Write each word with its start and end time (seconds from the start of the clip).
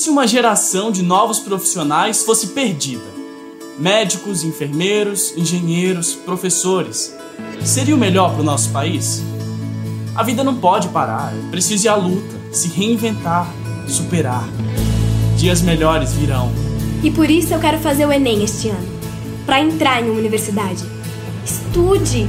se 0.00 0.08
uma 0.08 0.26
geração 0.26 0.90
de 0.90 1.02
novos 1.02 1.40
profissionais 1.40 2.22
fosse 2.22 2.48
perdida? 2.48 3.04
Médicos, 3.78 4.42
enfermeiros, 4.42 5.34
engenheiros, 5.36 6.14
professores. 6.14 7.14
Seria 7.62 7.94
o 7.94 7.98
melhor 7.98 8.32
para 8.32 8.40
o 8.40 8.44
nosso 8.44 8.70
país? 8.70 9.22
A 10.16 10.22
vida 10.22 10.42
não 10.42 10.56
pode 10.56 10.88
parar, 10.88 11.34
é 11.34 11.50
preciso 11.50 11.86
ir 11.86 11.88
à 11.90 11.96
luta, 11.96 12.34
se 12.50 12.68
reinventar, 12.68 13.46
superar. 13.86 14.48
Dias 15.36 15.60
melhores 15.60 16.14
virão. 16.14 16.50
E 17.02 17.10
por 17.10 17.30
isso 17.30 17.52
eu 17.52 17.60
quero 17.60 17.78
fazer 17.78 18.06
o 18.06 18.12
Enem 18.12 18.42
este 18.42 18.70
ano 18.70 18.88
para 19.44 19.60
entrar 19.60 20.00
em 20.00 20.08
uma 20.08 20.18
universidade. 20.18 20.82
Estude! 21.44 22.26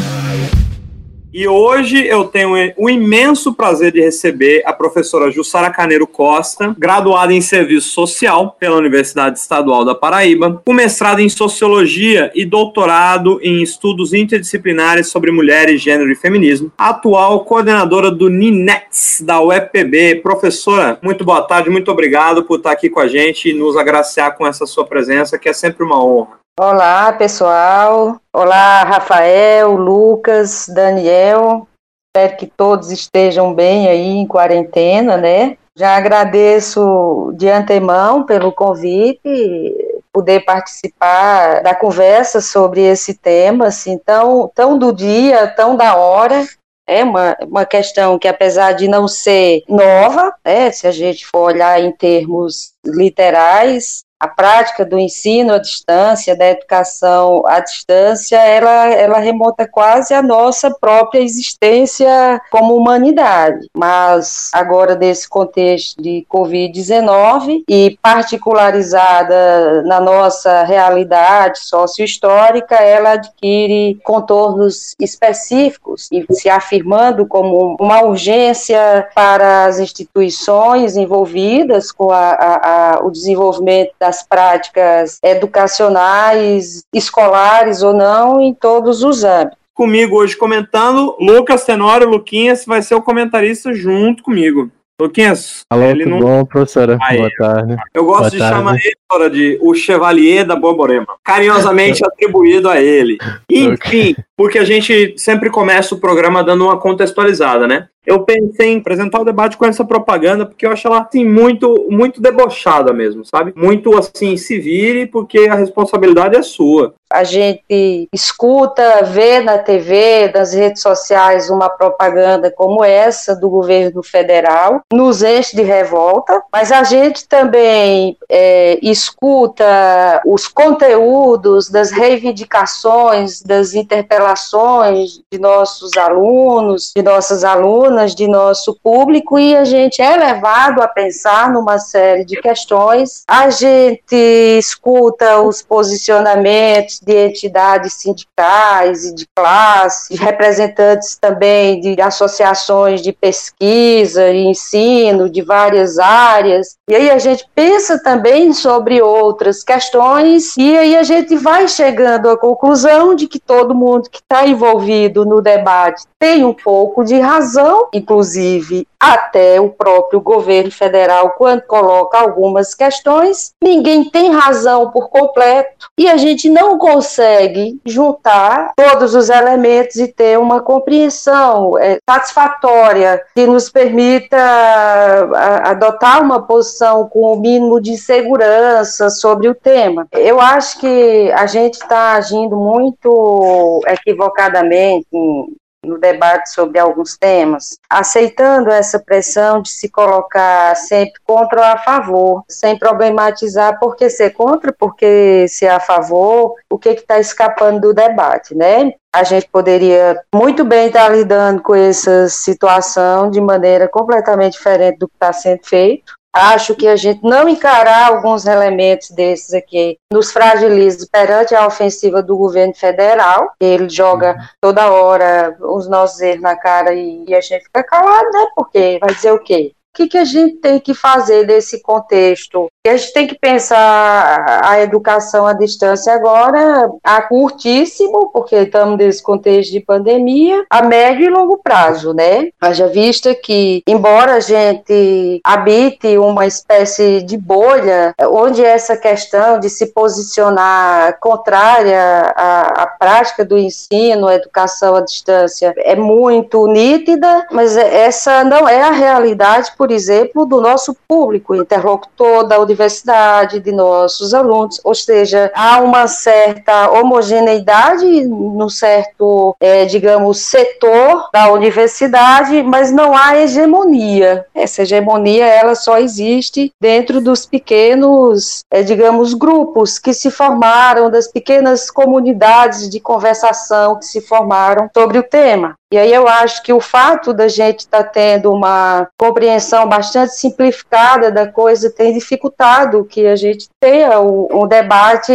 E 1.34 1.48
hoje 1.48 2.06
eu 2.06 2.26
tenho 2.26 2.54
o 2.78 2.88
imenso 2.88 3.56
prazer 3.56 3.92
de 3.92 4.00
receber 4.00 4.62
a 4.68 4.72
professora 4.72 5.32
Jussara 5.32 5.72
Caneiro 5.72 6.06
Costa, 6.06 6.76
graduada 6.78 7.34
em 7.34 7.42
Serviço 7.42 7.90
Social 7.90 8.56
pela 8.60 8.78
Universidade 8.78 9.40
Estadual 9.40 9.84
da 9.84 9.96
Paraíba, 9.96 10.62
com 10.64 10.72
mestrado 10.72 11.22
em 11.22 11.30
Sociologia 11.30 12.32
e 12.36 12.46
doutorado 12.46 13.40
em 13.42 13.64
Estudos 13.64 14.14
Interdisciplinares 14.14 15.08
sobre 15.08 15.32
Mulheres, 15.32 15.82
Gênero 15.82 16.12
e 16.12 16.16
Feminismo, 16.16 16.72
atual 16.78 17.44
coordenadora 17.46 18.12
do 18.12 18.30
NINETS 18.30 19.24
da 19.26 19.42
UFPB. 19.42 20.22
Professora, 20.22 21.00
muito 21.02 21.26
boa 21.26 21.42
tarde, 21.42 21.68
muito 21.68 21.92
obrigado 21.92 22.44
por 22.44 22.58
estar 22.58 22.74
aqui 22.74 22.92
com 22.92 23.00
a 23.00 23.08
gente 23.08 23.50
e 23.50 23.54
nos 23.54 23.76
agraciar 23.76 24.38
com 24.38 24.46
essa 24.46 24.68
sua 24.68 24.86
presença, 24.86 25.40
que 25.40 25.50
é 25.50 25.54
sempre 25.54 25.84
uma 25.84 26.00
honra. 26.00 26.43
Olá, 26.60 27.12
pessoal. 27.14 28.22
Olá, 28.32 28.84
Rafael, 28.84 29.72
Lucas, 29.72 30.68
Daniel. 30.70 31.68
Espero 32.16 32.38
que 32.38 32.46
todos 32.46 32.92
estejam 32.92 33.56
bem 33.56 33.88
aí 33.88 34.10
em 34.10 34.28
quarentena, 34.28 35.18
né? 35.18 35.58
Já 35.76 35.98
agradeço 35.98 37.34
de 37.36 37.50
antemão 37.50 38.24
pelo 38.24 38.52
convite, 38.52 39.20
poder 40.14 40.46
participar 40.46 41.64
da 41.64 41.74
conversa 41.74 42.40
sobre 42.40 42.82
esse 42.82 43.16
tema, 43.16 43.66
assim, 43.66 43.98
tão, 43.98 44.48
tão 44.54 44.78
do 44.78 44.94
dia, 44.94 45.48
tão 45.48 45.76
da 45.76 45.96
hora. 45.96 46.46
É 46.88 47.04
uma, 47.04 47.36
uma 47.42 47.66
questão 47.66 48.20
que, 48.20 48.28
apesar 48.28 48.74
de 48.74 48.88
não 48.88 49.08
ser 49.08 49.64
nova, 49.68 50.32
né, 50.46 50.72
se 50.72 50.86
a 50.86 50.92
gente 50.92 51.26
for 51.26 51.46
olhar 51.46 51.82
em 51.82 51.92
termos 51.92 52.74
literais, 52.86 54.04
a 54.24 54.28
prática 54.30 54.86
do 54.86 54.98
ensino 54.98 55.52
à 55.52 55.58
distância, 55.58 56.34
da 56.34 56.46
educação 56.46 57.44
à 57.46 57.60
distância, 57.60 58.38
ela, 58.38 58.88
ela 58.88 59.20
remonta 59.20 59.68
quase 59.68 60.14
à 60.14 60.22
nossa 60.22 60.72
própria 60.72 61.20
existência 61.20 62.42
como 62.50 62.74
humanidade. 62.74 63.68
Mas 63.76 64.50
agora, 64.54 64.96
nesse 64.96 65.28
contexto 65.28 66.02
de 66.02 66.26
Covid-19 66.32 67.66
e 67.68 67.98
particularizada 68.02 69.84
na 69.84 70.00
nossa 70.00 70.64
realidade 70.64 71.60
sociohistórica, 71.60 72.76
ela 72.76 73.12
adquire 73.12 74.00
contornos 74.06 74.96
específicos 75.02 76.08
e 76.10 76.26
se 76.34 76.50
afirmando 76.50 77.28
como 77.28 77.76
uma 77.78 78.04
urgência 78.04 79.06
para 79.14 79.66
as 79.66 79.80
instituições 79.80 80.96
envolvidas 80.96 81.92
com 81.92 82.10
a, 82.10 82.30
a, 82.32 82.94
a, 82.94 83.06
o 83.06 83.12
desenvolvimento 83.12 83.92
da 84.00 84.13
das 84.14 84.22
práticas 84.22 85.18
educacionais, 85.24 86.84
escolares 86.94 87.82
ou 87.82 87.94
não, 87.94 88.40
em 88.40 88.54
todos 88.54 89.02
os 89.04 89.24
âmbitos. 89.24 89.58
Comigo 89.74 90.18
hoje 90.18 90.38
comentando, 90.38 91.18
Lucas 91.20 91.66
Tenório, 91.66 92.08
Luquinhas 92.08 92.64
vai 92.64 92.84
ser 92.84 92.94
o 92.94 93.02
comentarista 93.02 93.74
junto 93.74 94.22
comigo. 94.22 94.70
Luquinhas. 95.02 95.62
Alô, 95.68 95.86
ele 95.86 96.04
tudo 96.04 96.12
não... 96.12 96.20
bom, 96.20 96.46
professora? 96.46 97.00
Aí, 97.02 97.18
Boa 97.18 97.32
tarde. 97.36 97.76
Eu 97.92 98.06
gosto 98.06 98.20
Boa 98.20 98.30
de 98.30 98.38
tarde. 98.38 98.56
chamar 98.56 98.76
ele 98.76 98.96
de 99.30 99.58
o 99.62 99.74
Chevalier 99.74 100.46
da 100.46 100.56
Borborema, 100.56 101.08
carinhosamente 101.24 102.06
atribuído 102.06 102.70
a 102.70 102.82
ele. 102.82 103.18
Enfim, 103.50 104.16
porque 104.36 104.60
a 104.60 104.66
gente 104.66 105.14
sempre 105.18 105.50
começa 105.50 105.96
o 105.96 106.00
programa 106.00 106.44
dando 106.44 106.66
uma 106.66 106.80
contextualizada, 106.80 107.68
né? 107.68 107.88
Eu 108.06 108.24
pensei 108.24 108.74
em 108.74 108.80
apresentar 108.80 109.22
o 109.22 109.26
debate 109.26 109.56
com 109.56 109.66
essa 109.66 109.86
propaganda, 109.86 110.46
porque 110.46 110.66
eu 110.66 110.72
acho 110.72 110.88
ela 110.88 111.02
assim, 111.02 111.24
muito, 111.24 111.88
muito 111.90 112.22
debochada 112.22 112.92
mesmo, 112.92 113.24
sabe? 113.24 113.54
Muito 113.56 113.98
assim, 113.98 114.36
se 114.36 114.60
vire, 114.60 115.06
porque 115.06 115.48
a 115.50 115.56
responsabilidade 115.56 116.36
é 116.36 116.42
sua. 116.42 116.94
A 117.10 117.24
gente 117.24 118.10
escuta, 118.12 119.04
vê 119.04 119.40
na 119.40 119.58
TV, 119.58 120.32
nas 120.34 120.54
redes 120.54 120.82
sociais, 120.82 121.50
uma 121.50 121.70
propaganda 121.70 122.52
como 122.52 122.84
essa 122.84 123.36
do 123.36 123.50
governo 123.50 124.04
federal, 124.04 124.82
nos 124.92 125.24
enche 125.24 125.56
de 125.56 125.62
revolta, 125.62 126.42
mas 126.52 126.72
a 126.72 126.84
gente 126.84 127.28
também 127.28 128.18
é, 128.28 128.80
escuta 129.04 130.22
os 130.26 130.48
conteúdos 130.48 131.70
das 131.70 131.92
reivindicações, 131.92 133.42
das 133.42 133.74
interpelações 133.74 135.22
de 135.32 135.40
nossos 135.40 135.92
alunos, 135.98 136.92
de 136.96 137.04
nossas 137.04 137.44
alunas, 137.44 138.16
de 138.16 138.28
nosso 138.28 138.78
público, 138.82 139.38
e 139.38 139.56
a 139.56 139.66
gente 139.66 140.02
é 140.02 140.16
levado 140.16 140.82
a 140.82 140.88
pensar 140.88 141.52
numa 141.52 141.80
série 141.80 142.26
de 142.26 142.40
questões. 142.42 143.24
A 143.28 143.50
gente 143.50 144.16
escuta 144.58 145.42
os 145.42 145.62
posicionamentos 145.62 147.00
de 147.00 147.28
entidades 147.28 147.94
sindicais 147.94 149.06
e 149.06 149.16
de 149.16 149.28
classe, 149.36 150.16
representantes 150.16 151.18
também 151.18 151.80
de 151.80 152.02
associações 152.02 153.02
de 153.02 153.12
pesquisa 153.12 154.30
e 154.30 154.46
ensino 154.46 155.30
de 155.30 155.42
várias 155.42 156.00
áreas, 156.00 156.78
e 156.90 156.96
aí 156.96 157.10
a 157.10 157.18
gente 157.18 157.46
pensa 157.56 158.02
também 158.02 158.54
sobre 158.54 158.93
outras 159.02 159.64
questões, 159.64 160.56
e 160.58 160.78
aí 160.78 160.96
a 160.96 161.04
gente 161.04 161.36
vai 161.36 161.68
chegando 161.68 162.30
à 162.30 162.38
conclusão 162.38 163.16
de 163.16 163.28
que 163.28 163.40
todo 163.40 163.76
mundo 163.76 164.10
que 164.10 164.20
está 164.20 164.46
envolvido 164.46 165.26
no 165.26 165.42
debate 165.42 166.04
tem 166.20 166.46
um 166.46 166.54
pouco 166.54 167.04
de 167.04 167.20
razão, 167.20 167.90
inclusive 167.94 168.88
até 168.98 169.60
o 169.60 169.70
próprio 169.70 170.22
governo 170.22 170.72
federal, 170.72 171.32
quando 171.32 171.64
coloca 171.64 172.18
algumas 172.18 172.74
questões, 172.74 173.52
ninguém 173.62 174.10
tem 174.10 174.32
razão 174.32 174.90
por 174.92 175.10
completo. 175.10 175.90
E 175.98 176.10
a 176.10 176.16
gente 176.16 176.50
não 176.50 176.78
consegue 176.78 177.82
juntar 177.86 178.72
todos 178.78 179.14
os 179.14 179.30
elementos 179.30 179.98
e 179.98 180.08
ter 180.08 180.40
uma 180.40 180.62
compreensão 180.62 181.78
é, 181.78 181.98
satisfatória 182.10 183.22
que 183.36 183.46
nos 183.46 183.70
permita 183.70 184.38
a, 184.38 185.72
adotar 185.72 186.22
uma 186.22 186.42
posição 186.42 187.10
com 187.10 187.34
o 187.34 187.40
mínimo 187.40 187.82
de 187.82 187.98
segurança 187.98 188.54
sobre 188.84 189.48
o 189.48 189.56
tema. 189.56 190.08
Eu 190.12 190.40
acho 190.40 190.80
que 190.80 191.32
a 191.34 191.46
gente 191.46 191.76
está 191.76 192.14
agindo 192.14 192.56
muito 192.56 193.82
equivocadamente 193.88 195.08
em 195.12 195.56
no 195.86 196.00
debate 196.00 196.50
sobre 196.50 196.80
alguns 196.80 197.18
temas, 197.18 197.78
aceitando 197.90 198.70
essa 198.70 199.00
pressão 199.00 199.62
de 199.62 199.70
se 199.70 199.90
colocar 199.90 200.76
sempre 200.76 201.20
contra 201.26 201.60
ou 201.60 201.66
a 201.66 201.78
favor, 201.78 202.44
sem 202.48 202.78
problematizar 202.78 203.80
por 203.80 203.96
que 203.96 204.10
ser 204.10 204.32
contra, 204.32 204.74
porque 204.74 205.46
ser 205.48 205.68
a 205.68 205.80
favor, 205.80 206.56
o 206.70 206.80
que 206.80 206.90
está 206.90 207.20
escapando 207.20 207.82
do 207.82 207.94
debate, 207.94 208.56
né? 208.56 208.94
a 209.16 209.24
gente 209.24 209.48
poderia 209.48 210.20
muito 210.34 210.66
bem 210.66 210.88
estar 210.88 211.08
lidando 211.10 211.62
com 211.62 211.76
essa 211.76 212.28
situação 212.28 213.30
de 213.30 213.40
maneira 213.40 213.88
completamente 213.88 214.54
diferente 214.54 214.98
do 214.98 215.08
que 215.08 215.14
está 215.14 215.32
sendo 215.32 215.64
feito. 215.64 216.16
Acho 216.34 216.76
que 216.76 216.88
a 216.88 216.96
gente 216.96 217.24
não 217.24 217.48
encarar 217.48 218.08
alguns 218.08 218.48
elementos 218.48 219.12
desses 219.12 219.54
aqui 219.54 220.00
nos 220.12 220.32
fragiliza 220.32 221.08
perante 221.12 221.54
a 221.54 221.68
ofensiva 221.68 222.24
do 222.24 222.36
governo 222.36 222.74
federal. 222.74 223.54
Ele 223.60 223.88
joga 223.88 224.32
uhum. 224.32 224.46
toda 224.60 224.92
hora 224.92 225.56
os 225.62 225.88
nossos 225.88 226.20
erros 226.22 226.42
na 226.42 226.56
cara 226.56 226.92
e 226.94 227.34
a 227.36 227.40
gente 227.40 227.64
fica 227.66 227.84
calado, 227.84 228.32
né? 228.32 228.48
Porque 228.56 228.98
vai 229.00 229.14
dizer 229.14 229.32
o 229.32 229.40
quê? 229.40 229.74
O 229.94 229.96
que, 229.96 230.08
que 230.08 230.18
a 230.18 230.26
gente 230.26 230.56
tem 230.56 230.80
que 230.80 230.96
fazer 230.96 231.46
desse 231.46 231.80
contexto? 231.80 232.68
A 232.86 232.98
gente 232.98 233.14
tem 233.14 233.28
que 233.28 233.38
pensar 233.40 234.62
a 234.66 234.82
educação 234.82 235.46
à 235.46 235.54
distância 235.54 236.12
agora 236.12 236.92
a 237.04 237.22
curtíssimo, 237.22 238.32
porque 238.34 238.56
estamos 238.56 238.98
nesse 238.98 239.22
contexto 239.22 239.72
de 239.72 239.80
pandemia, 239.80 240.66
a 240.68 240.82
médio 240.82 241.28
e 241.28 241.30
longo 241.30 241.60
prazo, 241.64 242.12
né? 242.12 242.50
Haja 242.60 242.88
vista 242.88 243.36
que, 243.36 243.84
embora 243.88 244.34
a 244.34 244.40
gente 244.40 245.40
habite 245.46 246.18
uma 246.18 246.48
espécie 246.48 247.22
de 247.22 247.38
bolha, 247.38 248.16
onde 248.20 248.66
essa 248.66 248.98
questão 248.98 249.60
de 249.60 249.70
se 249.70 249.94
posicionar 249.94 251.20
contrária 251.20 252.34
à, 252.36 252.84
à 252.84 252.88
prática 252.88 253.46
do 253.46 253.58
ensino, 253.58 254.28
à 254.28 254.36
educação 254.36 254.96
à 254.96 255.02
distância, 255.02 255.74
é 255.78 255.96
muito 255.96 256.68
nítida, 256.68 257.46
mas 257.52 257.78
essa 257.78 258.44
não 258.44 258.68
é 258.68 258.82
a 258.82 258.92
realidade 258.92 259.72
por 259.84 259.92
exemplo, 259.92 260.46
do 260.46 260.62
nosso 260.62 260.96
público 261.06 261.54
interlocutor 261.54 262.48
da 262.48 262.58
universidade, 262.58 263.60
de 263.60 263.74
nossos 263.74 264.34
alunos, 264.34 264.80
ou 264.82 264.96
seja, 264.96 265.52
há 265.54 265.82
uma 265.82 266.08
certa 266.08 266.90
homogeneidade 266.90 268.26
no 268.26 268.70
certo, 268.70 269.54
é, 269.60 269.84
digamos, 269.84 270.38
setor 270.38 271.28
da 271.34 271.52
universidade, 271.52 272.64
mas 272.64 272.94
não 272.94 273.14
há 273.14 273.36
hegemonia. 273.36 274.46
Essa 274.56 274.84
hegemonia 274.84 275.48
ela 275.48 275.76
só 275.76 276.00
existe 276.00 276.72
dentro 276.80 277.20
dos 277.20 277.46
pequenos, 277.46 278.64
é, 278.72 278.84
digamos, 278.84 279.34
grupos 279.34 280.00
que 280.00 280.14
se 280.14 280.32
formaram, 280.32 281.12
das 281.12 281.28
pequenas 281.28 281.92
comunidades 281.92 282.88
de 282.90 283.02
conversação 283.02 284.00
que 284.00 284.06
se 284.06 284.22
formaram 284.22 284.90
sobre 284.94 285.18
o 285.18 285.24
tema. 285.24 285.76
E 285.94 285.98
aí 286.00 286.12
eu 286.12 286.28
acho 286.28 286.64
que 286.64 286.74
o 286.74 286.80
fato 286.80 287.32
da 287.32 287.48
gente 287.48 287.82
estar 287.82 288.04
tá 288.04 288.10
tendo 288.10 288.52
uma 288.52 289.08
compreensão 289.16 289.88
bastante 289.88 290.34
simplificada 290.34 291.32
da 291.32 291.48
coisa 291.48 291.88
tem 291.88 292.16
dificultado 292.16 293.06
que 293.06 293.28
a 293.28 293.36
gente 293.36 293.70
tenha 293.80 294.20
um, 294.20 294.68
debate 294.68 295.32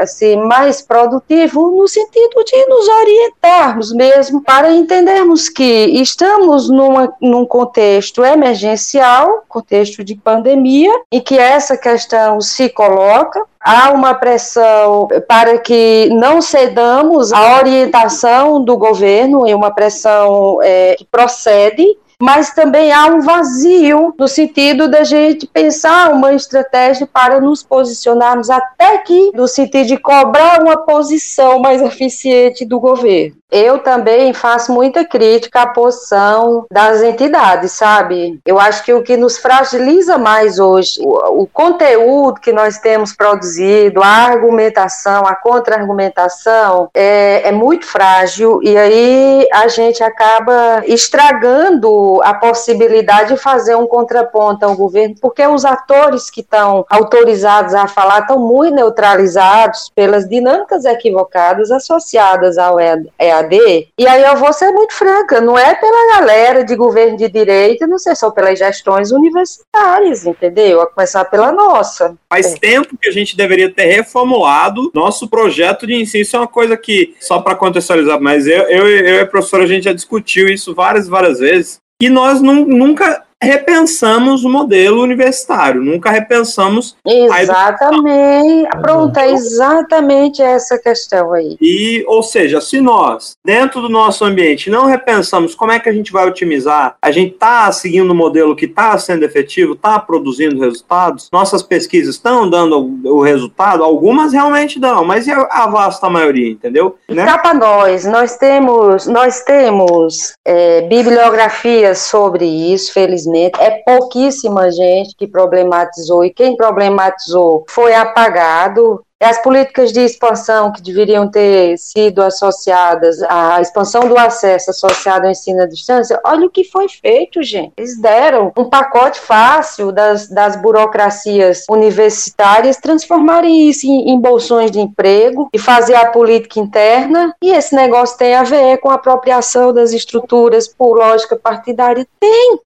assim 0.00 0.36
mais 0.36 0.80
produtivo 0.80 1.72
no 1.72 1.88
sentido 1.88 2.44
de 2.44 2.66
nos 2.66 2.86
orientarmos 2.86 3.92
mesmo 3.92 4.40
para 4.40 4.70
entendermos 4.70 5.48
que 5.48 5.64
estamos 6.00 6.70
numa, 6.70 7.12
num 7.20 7.44
contexto 7.44 8.24
emergencial, 8.24 9.42
contexto 9.48 10.04
de 10.04 10.14
pandemia, 10.14 10.92
em 11.10 11.20
que 11.20 11.36
essa 11.36 11.76
questão 11.76 12.40
se 12.40 12.68
coloca, 12.68 13.44
há 13.68 13.90
uma 13.90 14.14
pressão 14.14 15.06
para 15.28 15.58
que 15.58 16.08
não 16.10 16.40
cedamos 16.40 17.32
à 17.34 17.58
orientação 17.58 18.64
do 18.64 18.78
governo, 18.78 19.46
e 19.46 19.54
uma 19.54 19.70
pressão 19.70 20.58
é, 20.62 20.94
que 20.96 21.04
procede 21.04 21.84
mas 22.20 22.50
também 22.50 22.92
há 22.92 23.06
um 23.06 23.20
vazio 23.20 24.14
no 24.18 24.26
sentido 24.26 24.88
da 24.88 25.04
gente 25.04 25.46
pensar 25.46 26.12
uma 26.12 26.34
estratégia 26.34 27.06
para 27.06 27.40
nos 27.40 27.62
posicionarmos 27.62 28.50
até 28.50 28.98
que 28.98 29.30
no 29.34 29.46
sentido 29.46 29.86
de 29.86 29.96
cobrar 29.96 30.60
uma 30.60 30.78
posição 30.78 31.60
mais 31.60 31.80
eficiente 31.80 32.64
do 32.64 32.80
governo. 32.80 33.36
Eu 33.50 33.78
também 33.78 34.34
faço 34.34 34.70
muita 34.70 35.06
crítica 35.06 35.62
à 35.62 35.66
posição 35.66 36.66
das 36.70 37.02
entidades, 37.02 37.72
sabe? 37.72 38.38
Eu 38.44 38.60
acho 38.60 38.84
que 38.84 38.92
o 38.92 39.02
que 39.02 39.16
nos 39.16 39.38
fragiliza 39.38 40.18
mais 40.18 40.58
hoje, 40.58 41.00
o, 41.00 41.42
o 41.42 41.46
conteúdo 41.46 42.40
que 42.42 42.52
nós 42.52 42.78
temos 42.78 43.14
produzido, 43.14 44.02
a 44.02 44.06
argumentação, 44.06 45.22
a 45.24 45.34
contra-argumentação, 45.34 46.90
é, 46.92 47.48
é 47.48 47.52
muito 47.52 47.86
frágil 47.86 48.60
e 48.62 48.76
aí 48.76 49.48
a 49.50 49.66
gente 49.66 50.02
acaba 50.02 50.82
estragando 50.84 52.07
a 52.22 52.34
possibilidade 52.34 53.34
de 53.34 53.40
fazer 53.40 53.74
um 53.74 53.86
contraponto 53.86 54.64
ao 54.64 54.76
governo, 54.76 55.14
porque 55.20 55.46
os 55.46 55.64
atores 55.64 56.30
que 56.30 56.40
estão 56.40 56.84
autorizados 56.88 57.74
a 57.74 57.86
falar 57.86 58.20
estão 58.20 58.38
muito 58.38 58.74
neutralizados 58.74 59.90
pelas 59.94 60.28
dinâmicas 60.28 60.84
equivocadas 60.84 61.70
associadas 61.70 62.58
ao 62.58 62.78
EAD. 62.80 63.88
E 63.98 64.06
aí 64.06 64.22
eu 64.22 64.36
vou 64.36 64.52
ser 64.52 64.70
muito 64.70 64.94
franca, 64.94 65.40
não 65.40 65.58
é 65.58 65.74
pela 65.74 66.18
galera 66.18 66.64
de 66.64 66.74
governo 66.74 67.16
de 67.16 67.28
direita, 67.28 67.86
não 67.86 67.98
sei, 67.98 68.14
só 68.14 68.30
pelas 68.30 68.58
gestões 68.58 69.10
universitárias, 69.12 70.24
entendeu? 70.26 70.80
A 70.80 70.86
começar 70.86 71.24
pela 71.26 71.52
nossa. 71.52 72.16
Faz 72.28 72.54
tempo 72.54 72.96
que 73.00 73.08
a 73.08 73.12
gente 73.12 73.36
deveria 73.36 73.72
ter 73.72 73.86
reformulado 73.86 74.90
nosso 74.94 75.28
projeto 75.28 75.86
de 75.86 75.94
ensino. 75.94 76.22
Isso 76.22 76.36
é 76.36 76.40
uma 76.40 76.48
coisa 76.48 76.76
que, 76.76 77.14
só 77.20 77.40
para 77.40 77.54
contextualizar, 77.54 78.20
mas 78.20 78.46
eu, 78.46 78.62
eu, 78.64 78.88
eu 78.88 79.14
e 79.16 79.20
a 79.20 79.26
professora, 79.26 79.64
a 79.64 79.66
gente 79.66 79.84
já 79.84 79.92
discutiu 79.92 80.48
isso 80.48 80.74
várias, 80.74 81.08
várias 81.08 81.38
vezes. 81.38 81.78
E 82.00 82.08
nós 82.08 82.40
nunca 82.40 83.26
repensamos 83.42 84.44
o 84.44 84.48
modelo 84.48 85.00
universitário, 85.02 85.82
nunca 85.82 86.10
repensamos. 86.10 86.96
Exatamente. 87.06 88.68
Pronto, 88.82 89.16
é 89.18 89.30
exatamente 89.30 90.42
essa 90.42 90.78
questão 90.78 91.32
aí. 91.32 91.56
E, 91.60 92.04
ou 92.06 92.22
seja, 92.22 92.60
se 92.60 92.80
nós, 92.80 93.36
dentro 93.44 93.80
do 93.80 93.88
nosso 93.88 94.24
ambiente, 94.24 94.70
não 94.70 94.86
repensamos 94.86 95.54
como 95.54 95.72
é 95.72 95.78
que 95.78 95.88
a 95.88 95.92
gente 95.92 96.12
vai 96.12 96.26
otimizar, 96.26 96.96
a 97.00 97.10
gente 97.10 97.34
está 97.34 97.70
seguindo 97.70 98.10
um 98.10 98.16
modelo 98.16 98.56
que 98.56 98.64
está 98.64 98.98
sendo 98.98 99.24
efetivo, 99.24 99.74
está 99.74 99.98
produzindo 99.98 100.60
resultados, 100.60 101.28
nossas 101.32 101.62
pesquisas 101.62 102.16
estão 102.16 102.48
dando 102.48 102.98
o 103.04 103.20
resultado, 103.22 103.84
algumas 103.84 104.32
realmente 104.32 104.80
dão, 104.80 105.04
mas 105.04 105.28
é 105.28 105.32
a 105.32 105.66
vasta 105.68 106.10
maioria, 106.10 106.50
entendeu? 106.50 106.96
Né? 107.08 107.24
Cá 107.24 107.38
para 107.38 107.54
nós, 107.54 108.04
nós 108.04 108.36
temos, 108.36 109.06
nós 109.06 109.42
temos 109.42 110.34
é, 110.44 110.82
bibliografias 110.82 111.98
sobre 111.98 112.44
isso, 112.44 112.92
felizmente 112.92 113.27
infelizmente, 113.28 113.60
é 113.60 113.70
pouquíssima 113.70 114.70
gente 114.70 115.14
que 115.14 115.26
problematizou, 115.26 116.24
e 116.24 116.30
quem 116.30 116.56
problematizou 116.56 117.64
foi 117.68 117.94
apagado. 117.94 119.02
As 119.20 119.42
políticas 119.42 119.92
de 119.92 120.00
expansão 120.00 120.70
que 120.70 120.80
deveriam 120.80 121.28
ter 121.28 121.76
sido 121.76 122.22
associadas 122.22 123.20
à 123.24 123.60
expansão 123.60 124.06
do 124.08 124.16
acesso 124.16 124.70
associado 124.70 125.24
ao 125.24 125.32
ensino 125.32 125.60
à 125.60 125.66
distância, 125.66 126.20
olha 126.24 126.46
o 126.46 126.50
que 126.50 126.62
foi 126.62 126.88
feito, 126.88 127.42
gente. 127.42 127.72
Eles 127.76 128.00
deram 128.00 128.52
um 128.56 128.66
pacote 128.66 129.18
fácil 129.18 129.90
das, 129.90 130.28
das 130.28 130.54
burocracias 130.54 131.64
universitárias 131.68 132.76
transformarem 132.76 133.68
isso 133.68 133.88
em, 133.88 134.10
em 134.10 134.20
bolsões 134.20 134.70
de 134.70 134.78
emprego 134.78 135.48
e 135.52 135.58
fazer 135.58 135.96
a 135.96 136.12
política 136.12 136.60
interna. 136.60 137.34
E 137.42 137.50
esse 137.50 137.74
negócio 137.74 138.16
tem 138.16 138.36
a 138.36 138.44
ver 138.44 138.78
com 138.78 138.88
a 138.88 138.94
apropriação 138.94 139.72
das 139.72 139.92
estruturas 139.92 140.68
por 140.68 140.96
lógica 140.96 141.34
partidária? 141.34 142.06
Tem. 142.20 142.60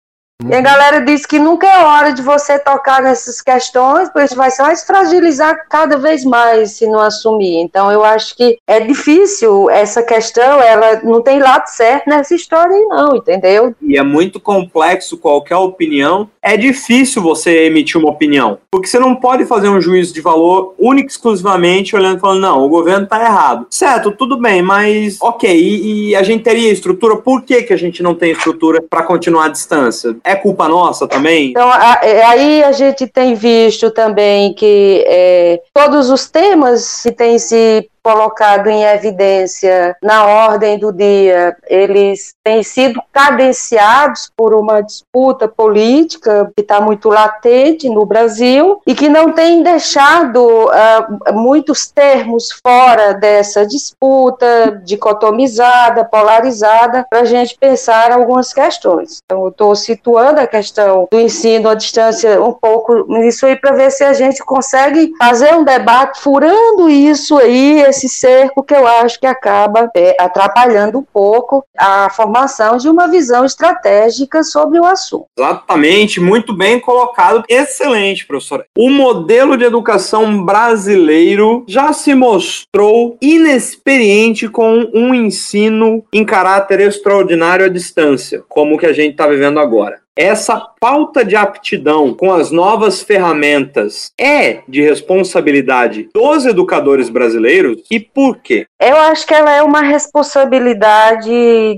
E 0.49 0.55
a 0.55 0.61
galera 0.61 1.01
diz 1.01 1.25
que 1.25 1.39
nunca 1.39 1.67
é 1.67 1.85
hora 1.85 2.13
de 2.13 2.23
você 2.23 2.59
tocar 2.59 3.03
nessas 3.03 3.41
questões, 3.41 4.09
porque 4.11 4.35
vai 4.35 4.51
se 4.51 4.61
mais 4.61 4.85
fragilizar 4.85 5.67
cada 5.69 5.97
vez 5.97 6.25
mais 6.25 6.73
se 6.73 6.87
não 6.87 6.99
assumir. 6.99 7.61
Então 7.61 7.91
eu 7.91 8.05
acho 8.05 8.37
que 8.37 8.59
é 8.67 8.81
difícil 8.81 9.71
essa 9.71 10.03
questão, 10.03 10.61
ela 10.61 11.01
não 11.03 11.23
tem 11.23 11.39
lado 11.39 11.67
certo 11.67 12.09
nessa 12.09 12.35
história 12.35 12.77
aí 12.77 12.85
não, 12.87 13.17
entendeu? 13.17 13.75
E 13.81 13.97
é 13.97 14.03
muito 14.03 14.41
complexo 14.41 15.17
qualquer 15.17 15.57
opinião. 15.57 16.29
É 16.43 16.57
difícil 16.57 17.23
você 17.23 17.67
emitir 17.67 18.01
uma 18.01 18.11
opinião, 18.11 18.59
porque 18.71 18.89
você 18.89 18.99
não 18.99 19.15
pode 19.15 19.47
fazer 19.47 19.69
um 19.69 19.81
juízo 19.81 20.13
de 20.13 20.21
valor 20.21 20.75
único 20.79 21.09
exclusivamente 21.09 21.95
olhando 21.95 22.19
e 22.19 22.21
falando, 22.21 22.41
não, 22.41 22.65
o 22.65 22.69
governo 22.69 23.07
tá 23.07 23.21
errado. 23.21 23.67
Certo, 23.71 24.11
tudo 24.11 24.37
bem, 24.37 24.61
mas 24.61 25.19
ok, 25.21 25.49
e, 25.51 26.11
e 26.11 26.17
a 26.17 26.23
gente 26.23 26.43
teria 26.43 26.73
estrutura, 26.73 27.17
por 27.17 27.43
que, 27.43 27.63
que 27.63 27.73
a 27.73 27.77
gente 27.77 28.03
não 28.03 28.15
tem 28.15 28.33
estrutura 28.33 28.83
para 28.83 29.05
continuar 29.05 29.47
à 29.47 29.49
distância? 29.49 30.17
É 30.25 30.32
é 30.33 30.37
culpa 30.37 30.69
nossa 30.69 31.07
também? 31.07 31.51
Então, 31.51 31.73
é, 31.73 32.25
aí 32.25 32.65
a 32.65 32.73
gente 32.73 33.07
tem 33.07 33.35
visto 33.35 33.91
também 33.91 34.53
que 34.55 35.05
é, 35.07 35.61
todos 35.73 36.11
os 36.11 36.29
temas 36.29 37.03
que 37.03 37.13
têm 37.13 37.39
se 37.39 37.89
colocado 38.03 38.69
em 38.69 38.83
evidência 38.85 39.97
na 40.03 40.27
ordem 40.27 40.79
do 40.79 40.93
dia, 40.93 41.57
eles 41.69 42.35
têm 42.43 42.63
sido 42.63 43.01
cadenciados 43.13 44.31
por 44.37 44.55
uma 44.55 44.81
disputa 44.83 45.47
política 45.47 46.51
que 46.57 46.63
está 46.63 46.81
muito 46.81 47.09
latente 47.09 47.89
no 47.89 48.05
Brasil 48.05 48.81
e 48.87 48.95
que 48.95 49.09
não 49.09 49.33
tem 49.33 49.63
deixado 49.63 50.39
uh, 50.43 51.33
muitos 51.33 51.87
termos 51.87 52.49
fora 52.63 53.15
dessa 53.15 53.65
disputa 53.67 54.81
dicotomizada, 54.85 56.05
polarizada, 56.05 57.07
para 57.09 57.21
a 57.21 57.25
gente 57.25 57.57
pensar 57.59 58.11
algumas 58.11 58.53
questões. 58.53 59.21
Então, 59.25 59.43
eu 59.43 59.49
estou 59.49 59.75
situando 59.77 60.41
a 60.41 60.47
questão 60.47 61.07
do 61.11 61.21
ensino 61.21 61.69
à 61.69 61.75
distância 61.75 62.43
um 62.43 62.53
pouco 62.53 63.07
nisso 63.09 63.47
aí 63.47 63.57
para 63.57 63.73
ver 63.73 63.91
se 63.91 64.03
a 64.05 64.13
gente 64.13 64.43
consegue 64.45 65.13
fazer 65.19 65.55
um 65.55 65.65
debate 65.65 66.21
furando 66.21 66.89
isso 66.89 67.39
aí, 67.39 67.92
esse 67.93 68.09
cerco 68.09 68.63
que 68.63 68.75
eu 68.75 68.87
acho 68.87 69.21
que 69.21 69.27
acaba 69.27 69.91
é, 69.95 70.17
atrapalhando 70.19 70.99
um 70.99 71.03
pouco 71.03 71.65
a 71.79 72.09
formação 72.11 72.79
de 72.79 72.89
uma 72.89 73.07
visão 73.07 73.45
estratégica 73.45 74.43
sobre 74.43 74.81
o 74.81 74.85
assunto. 74.85 75.27
Exatamente, 75.39 76.19
muito 76.19 76.57
bem 76.57 76.81
colocado. 76.81 77.45
Excelente, 77.49 78.27
professora. 78.27 78.65
O 78.77 78.91
modelo 78.91 79.57
de 79.57 79.65
educação 79.65 80.45
brasileiro 80.45 81.65
já 81.69 81.93
se 81.93 82.15
mostrou 82.15 83.19
inexperiente 83.21 84.49
com 84.49 84.89
um 84.95 85.15
ensino 85.15 86.03
em 86.13 86.25
caráter 86.25 86.81
extraordinário 86.81 87.67
à 87.67 87.69
distância, 87.69 88.43
como 88.49 88.75
o 88.75 88.79
que 88.79 88.87
a 88.87 88.93
gente 88.93 89.13
está 89.13 89.27
vivendo 89.27 89.61
agora 89.61 90.03
essa 90.17 90.71
falta 90.81 91.25
de 91.25 91.35
aptidão 91.35 92.13
com 92.13 92.33
as 92.33 92.51
novas 92.51 93.03
ferramentas 93.03 94.13
é 94.19 94.63
de 94.69 94.83
responsabilidade 94.83 96.09
dos 96.15 96.45
educadores 96.45 97.09
brasileiros 97.09 97.83
e 97.91 97.99
por 97.99 98.39
quê? 98.39 98.67
Eu 98.81 98.97
acho 98.97 99.27
que 99.27 99.35
ela 99.35 99.51
é 99.53 99.63
uma 99.63 99.81
responsabilidade 99.81 101.31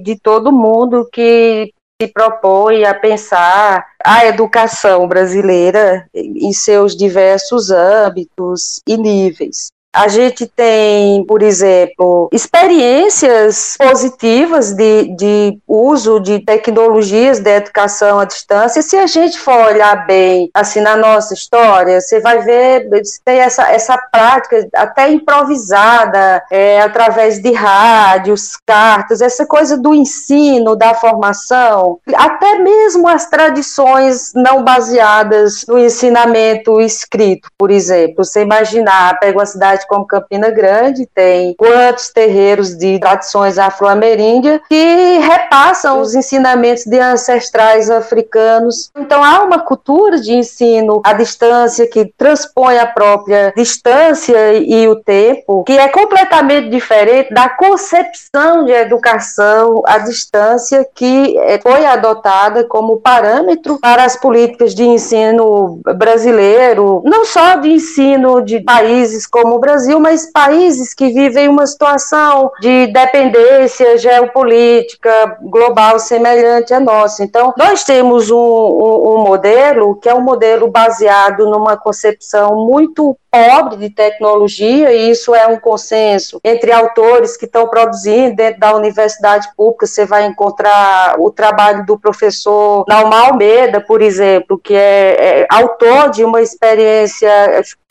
de 0.03 0.19
todo 0.21 0.53
mundo 0.53 1.09
que 1.13 1.73
se 2.01 2.09
propõe 2.09 2.85
a 2.85 2.95
pensar 2.95 3.87
a 4.05 4.27
educação 4.27 5.07
brasileira 5.07 6.07
em 6.13 6.53
seus 6.53 6.97
diversos 6.97 7.71
âmbitos 7.71 8.81
e 8.87 8.97
níveis. 8.97 9.69
A 9.95 10.09
gente 10.09 10.47
tem, 10.47 11.25
por 11.25 11.41
exemplo, 11.41 12.29
experiências 12.33 13.77
positivas 13.79 14.73
de, 14.73 15.15
de 15.17 15.59
uso 15.69 16.19
de 16.19 16.41
tecnologias 16.41 17.39
de 17.39 17.51
educação 17.51 18.19
à 18.19 18.25
distância. 18.25 18.83
Se 18.83 18.97
a 18.97 19.07
gente 19.07 19.39
for 19.39 19.55
olhar 19.55 20.05
bem, 20.05 20.51
assim, 20.53 20.81
na 20.81 20.97
nossa 20.97 21.33
história, 21.33 22.01
você 22.01 22.21
vai 22.21 22.41
ver, 22.41 22.89
tem 23.25 23.39
essa, 23.39 23.71
essa 23.71 23.97
prática 24.11 24.69
até 24.75 25.11
improvisada, 25.11 26.43
é, 26.51 26.81
através 26.81 27.41
de 27.41 27.53
rádios, 27.53 28.57
cartas, 28.67 29.21
essa 29.21 29.47
coisa 29.47 29.77
do 29.77 29.95
ensino, 29.95 30.75
da 30.75 30.95
formação, 30.95 31.99
até 32.15 32.59
mesmo 32.59 33.07
as 33.09 33.27
tradições 33.27 34.33
não 34.35 34.65
baseadas 34.65 35.65
no 35.69 35.79
ensinamento 35.79 36.81
escrito, 36.81 37.49
por 37.57 37.71
exemplo. 37.71 38.25
Você 38.25 38.43
imaginar, 38.43 39.19
pega 39.21 39.39
uma 39.39 39.47
cidade 39.47 39.84
cidade 39.85 39.87
como 39.87 40.07
Campina 40.07 40.51
Grande 40.51 41.07
tem 41.15 41.55
quantos 41.55 42.09
terreiros 42.11 42.77
de 42.77 42.99
tradições 42.99 43.59
afro-ameríndias 43.59 44.61
que 44.69 45.19
repassam 45.19 46.01
os 46.01 46.15
ensinamentos 46.15 46.85
de 46.85 46.99
ancestrais 46.99 47.91
africanos. 47.91 48.91
Então 48.97 49.23
há 49.23 49.43
uma 49.43 49.61
cultura 49.61 50.21
de 50.21 50.33
ensino 50.33 51.01
à 51.05 51.13
distância 51.13 51.87
que 51.87 52.07
transpõe 52.17 52.79
a 52.79 52.87
própria 52.87 53.53
distância 53.57 54.55
e 54.55 54.89
o 54.89 54.97
tempo, 54.97 55.65
que 55.65 55.77
é 55.77 55.89
completamente 55.89 56.69
diferente 56.71 57.33
da 57.33 57.49
concepção 57.49 58.65
de 58.65 58.73
educação 58.73 59.83
à 59.87 59.99
distância 59.99 60.87
que 60.95 61.37
eh, 61.39 61.61
foi 61.63 61.85
adotada 61.85 62.65
como 62.65 62.99
parâmetro 62.99 63.79
para 63.81 64.05
as 64.05 64.17
políticas 64.17 64.75
de 64.75 64.85
ensino 64.85 65.81
brasileiro, 65.97 67.03
não 67.05 67.25
só 67.25 67.57
de 67.57 67.69
ensino 67.69 68.41
de 68.41 68.61
países 68.61 69.27
como 69.27 69.57
o 69.57 69.59
Brasil, 69.59 69.74
Brasil, 69.75 69.99
mas 69.99 70.31
países 70.31 70.95
que 70.95 71.09
vivem 71.09 71.49
uma 71.49 71.67
situação 71.67 72.53
de 72.61 72.87
dependência 72.93 73.99
geopolítica 73.99 75.37
global 75.43 75.99
semelhante 75.99 76.73
à 76.73 76.79
nossa. 76.79 77.25
Então, 77.25 77.53
nós 77.59 77.83
temos 77.83 78.31
um, 78.31 78.37
um, 78.37 79.17
um 79.17 79.19
modelo 79.25 79.97
que 79.97 80.09
é 80.09 80.15
um 80.15 80.21
modelo 80.21 80.71
baseado 80.71 81.51
numa 81.51 81.77
concepção 81.77 82.55
muito 82.55 83.17
pobre 83.35 83.77
de 83.79 83.91
tecnologia, 83.91 84.93
e 84.93 85.11
isso 85.11 85.35
é 85.35 85.45
um 85.49 85.59
consenso 85.59 86.39
entre 86.45 86.71
autores 86.71 87.37
que 87.37 87.47
estão 87.47 87.67
produzindo 87.67 88.37
dentro 88.37 88.61
da 88.61 88.77
universidade 88.77 89.49
pública. 89.57 89.89
Você 89.89 90.07
vai 90.07 90.25
encontrar 90.27 91.17
o 91.19 91.33
trabalho 91.33 91.85
do 91.85 91.99
professor 91.99 92.85
Naumar 92.87 93.31
Almeida, 93.31 93.81
por 93.81 94.01
exemplo, 94.01 94.57
que 94.57 94.73
é, 94.73 95.41
é 95.41 95.47
autor 95.51 96.11
de 96.11 96.23
uma 96.23 96.41
experiência 96.41 97.29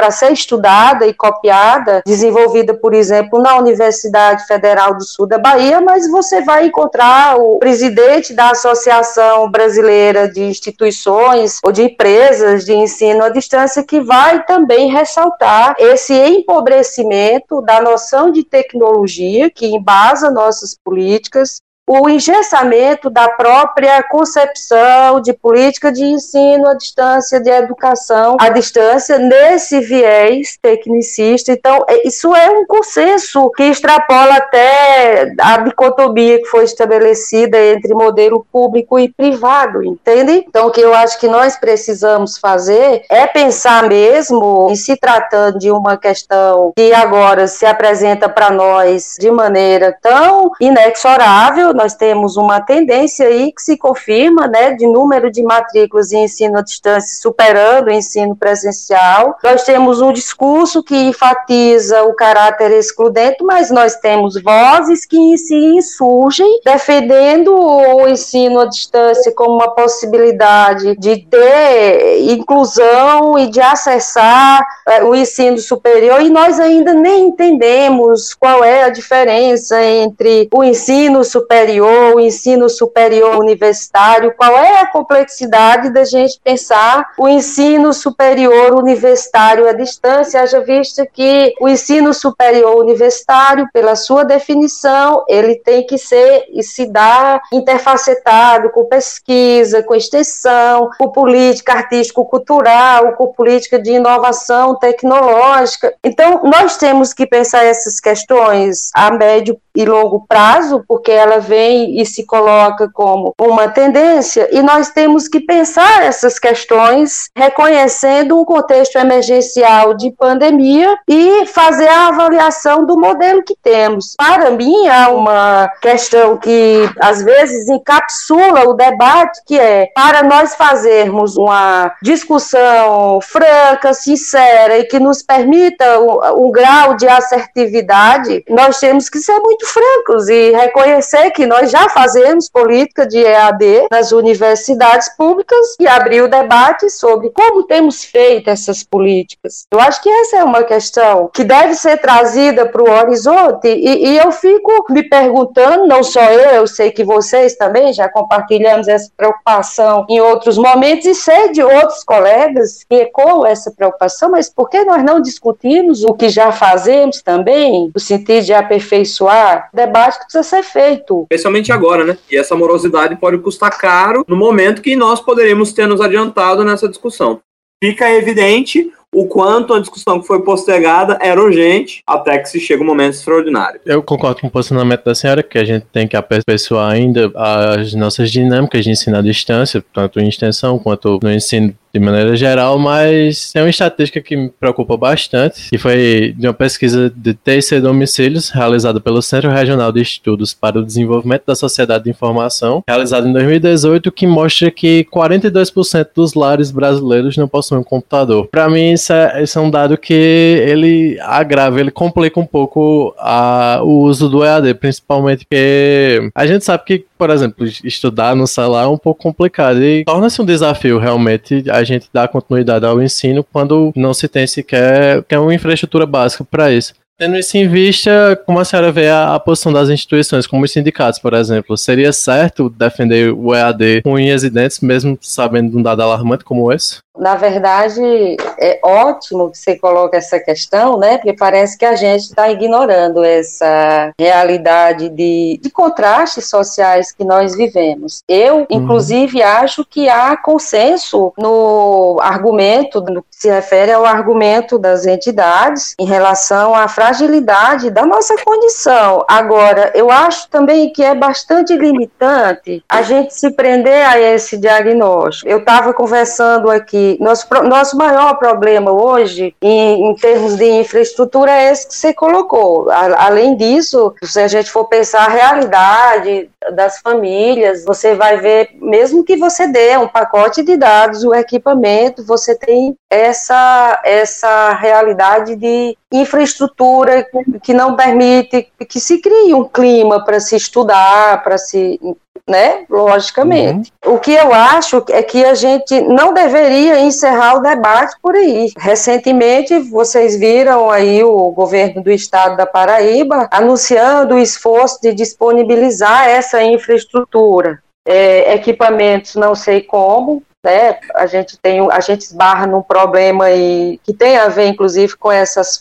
para 0.03 0.12
ser 0.12 0.33
estudada 0.33 1.07
e 1.07 1.13
copiada, 1.13 2.03
desenvolvida, 2.05 2.74
por 2.74 2.93
exemplo, 2.93 3.41
na 3.41 3.55
Universidade 3.55 4.45
Federal 4.45 4.98
do 4.98 5.05
Sul 5.05 5.25
da 5.25 5.38
Bahia, 5.38 5.79
mas 5.79 6.12
você 6.12 6.41
vai 6.41 6.65
encontrar 6.65 7.39
o 7.39 7.57
presidente 7.57 8.33
da 8.33 8.50
Associação 8.50 9.50
Brasileira 9.50 10.27
de 10.27 10.41
Instituições 10.41 11.60
ou 11.63 11.72
de 11.72 11.83
Empresas 11.83 12.65
de 12.65 12.74
Ensino 12.74 13.24
à 13.24 13.29
Distância, 13.29 13.81
que 13.81 14.01
vai 14.01 14.43
também 14.43 14.91
ressaltar 14.91 15.74
esse 15.79 16.13
empobrecimento 16.13 17.62
da 17.62 17.79
noção 17.79 18.29
de 18.29 18.43
tecnologia 18.43 19.50
que 19.50 19.67
embasa 19.67 20.29
nossas 20.29 20.75
políticas 20.83 21.62
o 22.01 22.09
engessamento 22.09 23.09
da 23.09 23.29
própria 23.29 24.01
concepção 24.03 25.21
de 25.21 25.33
política 25.33 25.91
de 25.91 26.03
ensino 26.03 26.67
à 26.67 26.73
distância, 26.73 27.39
de 27.39 27.50
educação 27.50 28.38
à 28.39 28.50
distância, 28.50 29.17
nesse 29.17 29.79
viés 29.79 30.57
tecnicista. 30.62 31.51
Então, 31.51 31.85
é, 31.88 32.07
isso 32.07 32.35
é 32.35 32.50
um 32.50 32.65
consenso 32.65 33.50
que 33.51 33.63
extrapola 33.63 34.35
até 34.35 35.33
a 35.39 35.57
dicotomia 35.57 36.39
que 36.39 36.45
foi 36.45 36.63
estabelecida 36.63 37.57
entre 37.57 37.93
modelo 37.93 38.45
público 38.51 39.00
e 39.00 39.09
privado, 39.09 39.83
entende? 39.83 40.45
Então, 40.47 40.67
o 40.67 40.71
que 40.71 40.81
eu 40.81 40.93
acho 40.93 41.19
que 41.19 41.27
nós 41.27 41.55
precisamos 41.57 42.38
fazer 42.38 43.03
é 43.09 43.27
pensar 43.27 43.88
mesmo, 43.88 44.67
em 44.69 44.75
se 44.75 44.95
tratando 44.95 45.59
de 45.59 45.71
uma 45.71 45.97
questão 45.97 46.71
que 46.75 46.93
agora 46.93 47.47
se 47.47 47.65
apresenta 47.65 48.29
para 48.29 48.50
nós 48.50 49.15
de 49.19 49.29
maneira 49.31 49.95
tão 50.01 50.51
inexorável, 50.59 51.73
nós 51.83 51.95
temos 51.95 52.37
uma 52.37 52.61
tendência 52.61 53.27
aí 53.27 53.51
que 53.51 53.61
se 53.61 53.75
confirma, 53.75 54.47
né, 54.47 54.71
de 54.71 54.87
número 54.87 55.29
de 55.29 55.43
matrículas 55.43 56.13
em 56.13 56.23
ensino 56.23 56.59
à 56.59 56.61
distância 56.61 57.21
superando 57.21 57.87
o 57.87 57.91
ensino 57.91 58.37
presencial. 58.37 59.35
Nós 59.43 59.63
temos 59.63 59.99
um 59.99 60.13
discurso 60.13 60.81
que 60.81 60.95
enfatiza 60.95 62.03
o 62.03 62.13
caráter 62.13 62.71
excludente, 62.71 63.43
mas 63.43 63.69
nós 63.69 63.97
temos 63.97 64.41
vozes 64.41 65.05
que 65.05 65.37
se 65.37 65.53
insurgem 65.53 66.61
defendendo 66.63 67.53
o 67.53 68.07
ensino 68.07 68.61
à 68.61 68.65
distância 68.65 69.33
como 69.35 69.55
uma 69.55 69.75
possibilidade 69.75 70.95
de 70.95 71.17
ter 71.17 72.31
inclusão 72.31 73.37
e 73.37 73.47
de 73.47 73.59
acessar 73.59 74.65
é, 74.87 75.03
o 75.03 75.13
ensino 75.13 75.57
superior 75.57 76.21
e 76.21 76.29
nós 76.29 76.61
ainda 76.61 76.93
nem 76.93 77.27
entendemos 77.27 78.33
qual 78.33 78.63
é 78.63 78.83
a 78.83 78.89
diferença 78.89 79.83
entre 79.83 80.47
o 80.53 80.63
ensino 80.63 81.25
superior 81.25 81.62
superior, 81.63 82.15
o 82.15 82.20
ensino 82.20 82.70
superior 82.70 83.38
universitário, 83.38 84.34
qual 84.36 84.51
é 84.51 84.82
a 84.82 84.88
complexidade 84.88 85.89
da 85.91 86.03
gente 86.03 86.39
pensar 86.43 87.12
o 87.17 87.27
ensino 87.27 87.93
superior 87.93 88.75
universitário 88.75 89.67
à 89.67 89.72
distância, 89.72 90.41
haja 90.41 90.60
vista 90.60 91.05
que 91.05 91.53
o 91.62 91.70
ensino 91.70 92.13
superior 92.13 92.75
universitário, 92.75 93.67
pela 93.74 93.96
sua 93.96 94.25
definição, 94.25 95.24
ele 95.29 95.55
tem 95.55 95.86
que 95.86 95.98
ser 95.98 96.46
e 96.51 96.62
se 96.62 96.86
dar 96.86 97.41
interfacetado 97.53 98.70
com 98.70 98.86
pesquisa, 98.86 99.82
com 99.84 99.96
extensão, 99.96 100.89
com 100.98 101.10
política 101.10 101.74
artístico-cultural, 101.74 103.13
com 103.13 103.27
política 103.27 103.79
de 103.79 103.91
inovação 103.91 104.75
tecnológica. 104.75 105.93
Então, 106.03 106.41
nós 106.43 106.75
temos 106.75 107.13
que 107.13 107.25
pensar 107.25 107.63
essas 107.63 108.00
questões 108.00 108.89
a 108.93 109.12
médio 109.12 109.58
e 109.75 109.86
longo 109.86 110.25
prazo, 110.27 110.84
porque 110.88 111.12
ela 111.12 111.39
vem 111.39 111.52
vem 111.53 112.01
e 112.01 112.05
se 112.05 112.25
coloca 112.25 112.89
como 112.91 113.36
uma 113.39 113.67
tendência, 113.67 114.50
e 114.51 114.63
nós 114.63 114.89
temos 114.89 115.27
que 115.27 115.39
pensar 115.39 116.03
essas 116.03 116.39
questões 116.39 117.29
reconhecendo 117.36 118.39
um 118.39 118.43
contexto 118.43 118.98
emergencial 118.98 119.93
de 119.93 120.12
pandemia 120.12 120.98
e 121.07 121.45
fazer 121.45 121.88
a 121.88 122.07
avaliação 122.07 122.86
do 122.86 123.00
modelo 123.00 123.43
que 123.43 123.55
temos. 123.62 124.15
Para 124.17 124.50
mim, 124.50 124.88
há 124.88 125.10
uma 125.10 125.72
questão 125.79 126.38
que 126.38 126.89
às 127.00 127.22
vezes 127.22 127.69
encapsula 127.69 128.67
o 128.67 128.74
debate, 128.74 129.41
que 129.45 129.60
é 129.60 129.89
para 129.93 130.24
nós 130.24 130.55
fazermos 130.55 131.38
uma 131.38 131.93
discussão 132.01 133.19
franca, 133.22 133.93
sincera 133.93 134.79
e 134.79 134.86
que 134.86 135.00
nos 135.00 135.22
permita 135.22 136.00
um, 136.00 136.48
um 136.48 136.51
grau 136.51 136.95
de 136.95 137.07
assertividade, 137.07 138.43
nós 138.50 138.79
temos 138.79 139.10
que 139.10 139.19
ser 139.19 139.38
muito 139.39 139.65
francos 139.67 140.29
e 140.29 140.51
reconhecer 140.51 141.29
que 141.31 141.42
nós 141.45 141.71
já 141.71 141.89
fazemos 141.89 142.50
política 142.50 143.05
de 143.05 143.17
EAD 143.17 143.88
nas 143.91 144.12
universidades 144.12 145.09
públicas 145.15 145.75
e 145.79 145.88
abrir 145.88 146.21
o 146.21 146.27
debate 146.27 146.89
sobre 146.89 147.29
como 147.29 147.63
temos 147.63 148.03
feito 148.03 148.50
essas 148.50 148.83
políticas. 148.83 149.65
Eu 149.71 149.79
acho 149.79 150.01
que 150.01 150.09
essa 150.09 150.38
é 150.38 150.43
uma 150.43 150.63
questão 150.63 151.29
que 151.33 151.43
deve 151.43 151.75
ser 151.75 151.97
trazida 151.97 152.67
para 152.67 152.83
o 152.83 152.89
horizonte 152.89 153.67
e, 153.67 154.07
e 154.07 154.17
eu 154.17 154.31
fico 154.31 154.85
me 154.89 155.03
perguntando, 155.03 155.88
não 155.88 156.03
só 156.03 156.23
eu, 156.23 156.51
eu 156.51 156.67
sei 156.67 156.91
que 156.91 157.03
vocês 157.03 157.55
também 157.55 157.93
já 157.93 158.09
compartilhamos 158.09 158.88
essa 158.88 159.12
preocupação 159.15 160.05
em 160.09 160.19
outros 160.21 160.57
momentos 160.57 161.05
e 161.05 161.15
sei 161.15 161.51
de 161.51 161.63
outros 161.63 162.03
colegas 162.03 162.83
que 162.83 162.95
ecoam 162.95 163.45
essa 163.45 163.71
preocupação, 163.71 164.31
mas 164.31 164.50
por 164.50 164.69
que 164.69 164.83
nós 164.83 165.03
não 165.03 165.21
discutimos 165.21 166.03
o 166.03 166.13
que 166.13 166.29
já 166.29 166.51
fazemos 166.51 167.21
também, 167.21 167.91
no 167.93 168.00
sentido 168.00 168.45
de 168.45 168.53
aperfeiçoar? 168.53 169.69
Debate 169.73 170.19
que 170.19 170.25
precisa 170.25 170.43
ser 170.43 170.63
feito. 170.63 171.25
Especialmente 171.33 171.71
agora, 171.71 172.03
né? 172.03 172.17
E 172.29 172.37
essa 172.37 172.55
morosidade 172.55 173.15
pode 173.15 173.39
custar 173.39 173.75
caro 173.77 174.23
no 174.27 174.35
momento 174.35 174.81
que 174.81 174.95
nós 174.95 175.19
poderemos 175.19 175.73
ter 175.73 175.87
nos 175.87 175.99
adiantado 175.99 176.63
nessa 176.63 176.87
discussão. 176.87 177.41
Fica 177.83 178.09
evidente 178.11 178.91
o 179.13 179.27
quanto 179.27 179.73
a 179.73 179.79
discussão 179.79 180.19
que 180.19 180.27
foi 180.27 180.43
postergada 180.43 181.17
era 181.21 181.41
urgente 181.41 182.01
até 182.07 182.37
que 182.37 182.49
se 182.49 182.59
chega 182.59 182.81
um 182.81 182.85
momento 182.85 183.13
extraordinário. 183.13 183.79
Eu 183.85 184.01
concordo 184.01 184.41
com 184.41 184.47
o 184.47 184.51
posicionamento 184.51 185.03
da 185.03 185.13
senhora 185.13 185.43
que 185.43 185.57
a 185.57 185.63
gente 185.63 185.85
tem 185.91 186.07
que 186.07 186.15
aperfeiçoar 186.15 186.91
ainda 186.91 187.31
as 187.35 187.93
nossas 187.93 188.31
dinâmicas 188.31 188.83
de 188.83 188.91
ensino 188.91 189.17
à 189.17 189.21
distância, 189.21 189.83
tanto 189.93 190.19
em 190.19 190.27
extensão 190.27 190.79
quanto 190.79 191.19
no 191.21 191.31
ensino 191.31 191.75
de 191.93 192.00
maneira 192.00 192.35
geral, 192.35 192.79
mas 192.79 193.51
é 193.55 193.62
uma 193.62 193.69
estatística 193.69 194.19
que 194.19 194.35
me 194.35 194.50
preocupa 194.50 194.97
bastante, 194.97 195.69
e 195.71 195.77
foi 195.77 196.33
de 196.38 196.47
uma 196.47 196.53
pesquisa 196.53 197.13
de 197.15 197.33
TC 197.33 197.79
Domicílios, 197.79 198.50
realizada 198.50 199.00
pelo 199.00 199.21
Centro 199.21 199.51
Regional 199.51 199.91
de 199.91 200.01
Estudos 200.01 200.53
para 200.53 200.79
o 200.79 200.85
Desenvolvimento 200.85 201.43
da 201.45 201.55
Sociedade 201.55 202.05
de 202.05 202.09
Informação, 202.09 202.83
realizada 202.88 203.27
em 203.27 203.33
2018, 203.33 204.12
que 204.12 204.25
mostra 204.25 204.71
que 204.71 205.05
42% 205.13 206.07
dos 206.15 206.33
lares 206.33 206.71
brasileiros 206.71 207.38
não 207.38 207.47
possuem 207.47 207.81
um 207.81 207.83
computador. 207.83 208.47
Para 208.47 208.67
mim, 208.69 208.93
isso 208.93 209.13
é, 209.13 209.43
isso 209.43 209.59
é, 209.59 209.62
um 209.62 209.69
dado 209.69 209.97
que 209.97 210.13
ele 210.13 211.19
agrava, 211.21 211.79
ele 211.79 211.91
complica 211.91 212.39
um 212.39 212.45
pouco 212.45 213.13
a, 213.19 213.81
o 213.83 214.01
uso 214.01 214.27
do 214.27 214.43
EAD, 214.43 214.73
principalmente 214.75 215.45
porque 215.45 216.31
a 216.33 216.47
gente 216.47 216.65
sabe 216.65 216.83
que, 216.85 217.05
por 217.17 217.29
exemplo, 217.29 217.65
estudar 217.84 218.36
no 218.36 218.48
celular 218.48 218.84
é 218.84 218.88
um 218.88 218.98
pouco 218.98 219.22
complicado 219.22 219.82
e 219.82 220.03
torna-se 220.03 220.41
um 220.41 220.46
desafio 220.46 220.98
realmente 220.98 221.63
a 221.70 221.84
gente 221.84 222.08
dar 222.12 222.27
continuidade 222.27 222.86
ao 222.86 223.01
ensino 223.01 223.43
quando 223.43 223.91
não 223.96 224.13
se 224.13 224.27
tem 224.27 224.46
sequer 224.48 225.24
que 225.24 225.36
uma 225.36 225.53
infraestrutura 225.53 226.05
básica 226.05 226.43
para 226.43 226.72
isso. 226.72 226.93
Tendo 227.17 227.38
isso 227.38 227.55
em 227.55 227.67
vista, 227.67 228.36
como 228.46 228.60
a 228.60 228.65
senhora 228.65 228.91
vê 228.91 229.08
a, 229.08 229.36
a, 229.36 229.39
posição 229.39 229.72
das 229.72 229.89
instituições, 229.89 230.48
como 230.48 230.65
os 230.65 230.72
sindicatos, 230.72 231.20
por 231.20 231.34
exemplo, 231.34 231.77
seria 231.77 232.12
certo 232.12 232.70
defender 232.70 233.32
o 233.32 233.53
EAD 233.53 234.01
com 234.01 234.13
unhas 234.13 234.43
e 234.43 234.50
dentes, 234.50 234.79
mesmo 234.79 235.17
sabendo 235.22 235.72
de 235.72 235.77
um 235.77 235.82
dado 235.82 236.01
alarmante 236.01 236.43
como 236.43 236.72
esse? 236.72 237.02
Na 237.17 237.36
verdade, 237.36 238.38
é 238.60 238.79
ótimo 238.84 239.51
que 239.51 239.58
você 239.58 239.77
coloque 239.77 240.15
essa 240.15 240.39
questão, 240.39 240.98
né? 240.98 241.17
Porque 241.17 241.34
parece 241.34 241.77
que 241.77 241.86
a 241.86 241.96
gente 241.96 242.22
está 242.22 242.50
ignorando 242.50 243.24
essa 243.24 244.12
realidade 244.20 245.10
de, 245.10 245.60
de, 245.62 245.70
contrastes 245.70 246.50
sociais 246.50 247.12
que 247.12 247.24
nós 247.24 247.55
vivemos. 247.55 248.24
Eu, 248.27 248.58
uhum. 248.58 248.67
inclusive, 248.70 249.41
uhum. 249.41 249.48
acho 249.48 249.86
que 249.86 250.10
há 250.10 250.36
consenso 250.36 251.32
no 251.38 252.17
argumento, 252.20 253.00
no 253.01 253.22
que 253.22 253.29
se 253.32 253.50
refere 253.50 253.91
ao 253.91 254.05
argumento 254.05 254.79
das 254.79 255.05
entidades 255.05 255.93
em 256.00 256.05
relação 256.05 256.74
à 256.74 256.88
fragilidade 256.88 257.91
da 257.91 258.05
nossa 258.05 258.36
condição. 258.43 259.24
Agora, 259.27 259.91
eu 259.93 260.10
acho 260.10 260.50
também 260.50 260.91
que 260.91 261.03
é 261.03 261.13
bastante 261.13 261.75
limitante 261.75 262.84
a 262.89 263.01
gente 263.03 263.36
se 263.36 263.51
prender 263.51 264.08
a 264.08 264.20
esse 264.20 264.58
diagnóstico. 264.58 265.48
Eu 265.48 265.60
estava 265.60 265.93
conversando 265.93 266.72
aqui 266.72 267.02
nosso, 267.19 267.48
nosso 267.63 267.98
maior 267.98 268.36
problema 268.36 268.91
hoje, 268.91 269.55
em, 269.62 270.10
em, 270.10 270.15
termos 270.15 270.55
de 270.55 270.65
infraestrutura, 270.65 271.51
é 271.51 271.72
esse 271.72 271.88
que 271.88 271.95
você 271.95 272.13
colocou. 272.13 272.89
A, 272.89 273.27
além 273.27 273.55
disso, 273.55 274.13
se 274.24 274.39
a 274.39 274.48
gente 274.48 274.72
for 274.72 274.86
pensar 274.86 275.25
a 275.25 275.31
realidade 275.31 276.50
das 276.72 277.00
famílias, 277.00 277.83
você 277.83 278.15
vai 278.15 278.38
ver, 278.38 278.69
mesmo 278.81 279.24
que 279.24 279.36
você 279.36 279.67
dê 279.67 279.98
um 279.98 280.07
pacote 280.07 280.63
de 280.63 280.77
dados, 280.77 281.24
o 281.24 281.33
equipamento, 281.33 282.24
você 282.25 282.55
tem 282.55 282.95
essa, 283.10 284.01
essa 284.03 284.74
realidade 284.74 285.55
de 285.55 285.98
infraestrutura 286.12 287.27
que 287.62 287.74
não 287.74 287.95
permite 287.95 288.67
que 288.88 289.00
se 289.00 289.19
crie 289.19 289.53
um 289.53 289.63
clima 289.63 290.24
para 290.24 290.39
se 290.39 290.55
estudar, 290.55 291.43
para 291.43 291.57
se 291.57 292.00
né? 292.47 292.85
Logicamente. 292.89 293.91
Uhum. 294.05 294.15
O 294.15 294.19
que 294.19 294.33
eu 294.33 294.53
acho 294.53 295.03
é 295.09 295.23
que 295.23 295.45
a 295.45 295.53
gente 295.53 296.01
não 296.01 296.33
deveria 296.33 297.00
encerrar 297.00 297.56
o 297.56 297.62
debate 297.62 298.15
por 298.21 298.36
aí. 298.36 298.71
Recentemente, 298.77 299.79
vocês 299.79 300.38
viram 300.38 300.91
aí 300.91 301.23
o 301.23 301.51
governo 301.51 302.03
do 302.03 302.12
estado 302.12 302.58
da 302.58 302.65
Paraíba 302.65 303.47
anunciando 303.51 304.36
o 304.36 304.39
esforço 304.39 304.99
de 305.01 305.13
disponibilizar 305.13 306.27
essa 306.27 306.62
infraestrutura. 306.62 307.82
É, 308.06 308.53
equipamentos, 308.53 309.36
não 309.36 309.56
sei 309.56 309.82
como, 309.82 310.43
né? 310.65 310.99
A 311.15 311.25
gente 311.25 311.58
tem, 311.58 311.79
a 311.89 311.99
gente 312.01 312.21
esbarra 312.21 312.67
num 312.67 312.82
problema 312.82 313.45
aí 313.45 313.97
que 314.03 314.13
tem 314.13 314.38
a 314.38 314.49
ver, 314.49 314.67
inclusive, 314.67 315.15
com 315.15 315.32
essas 315.32 315.77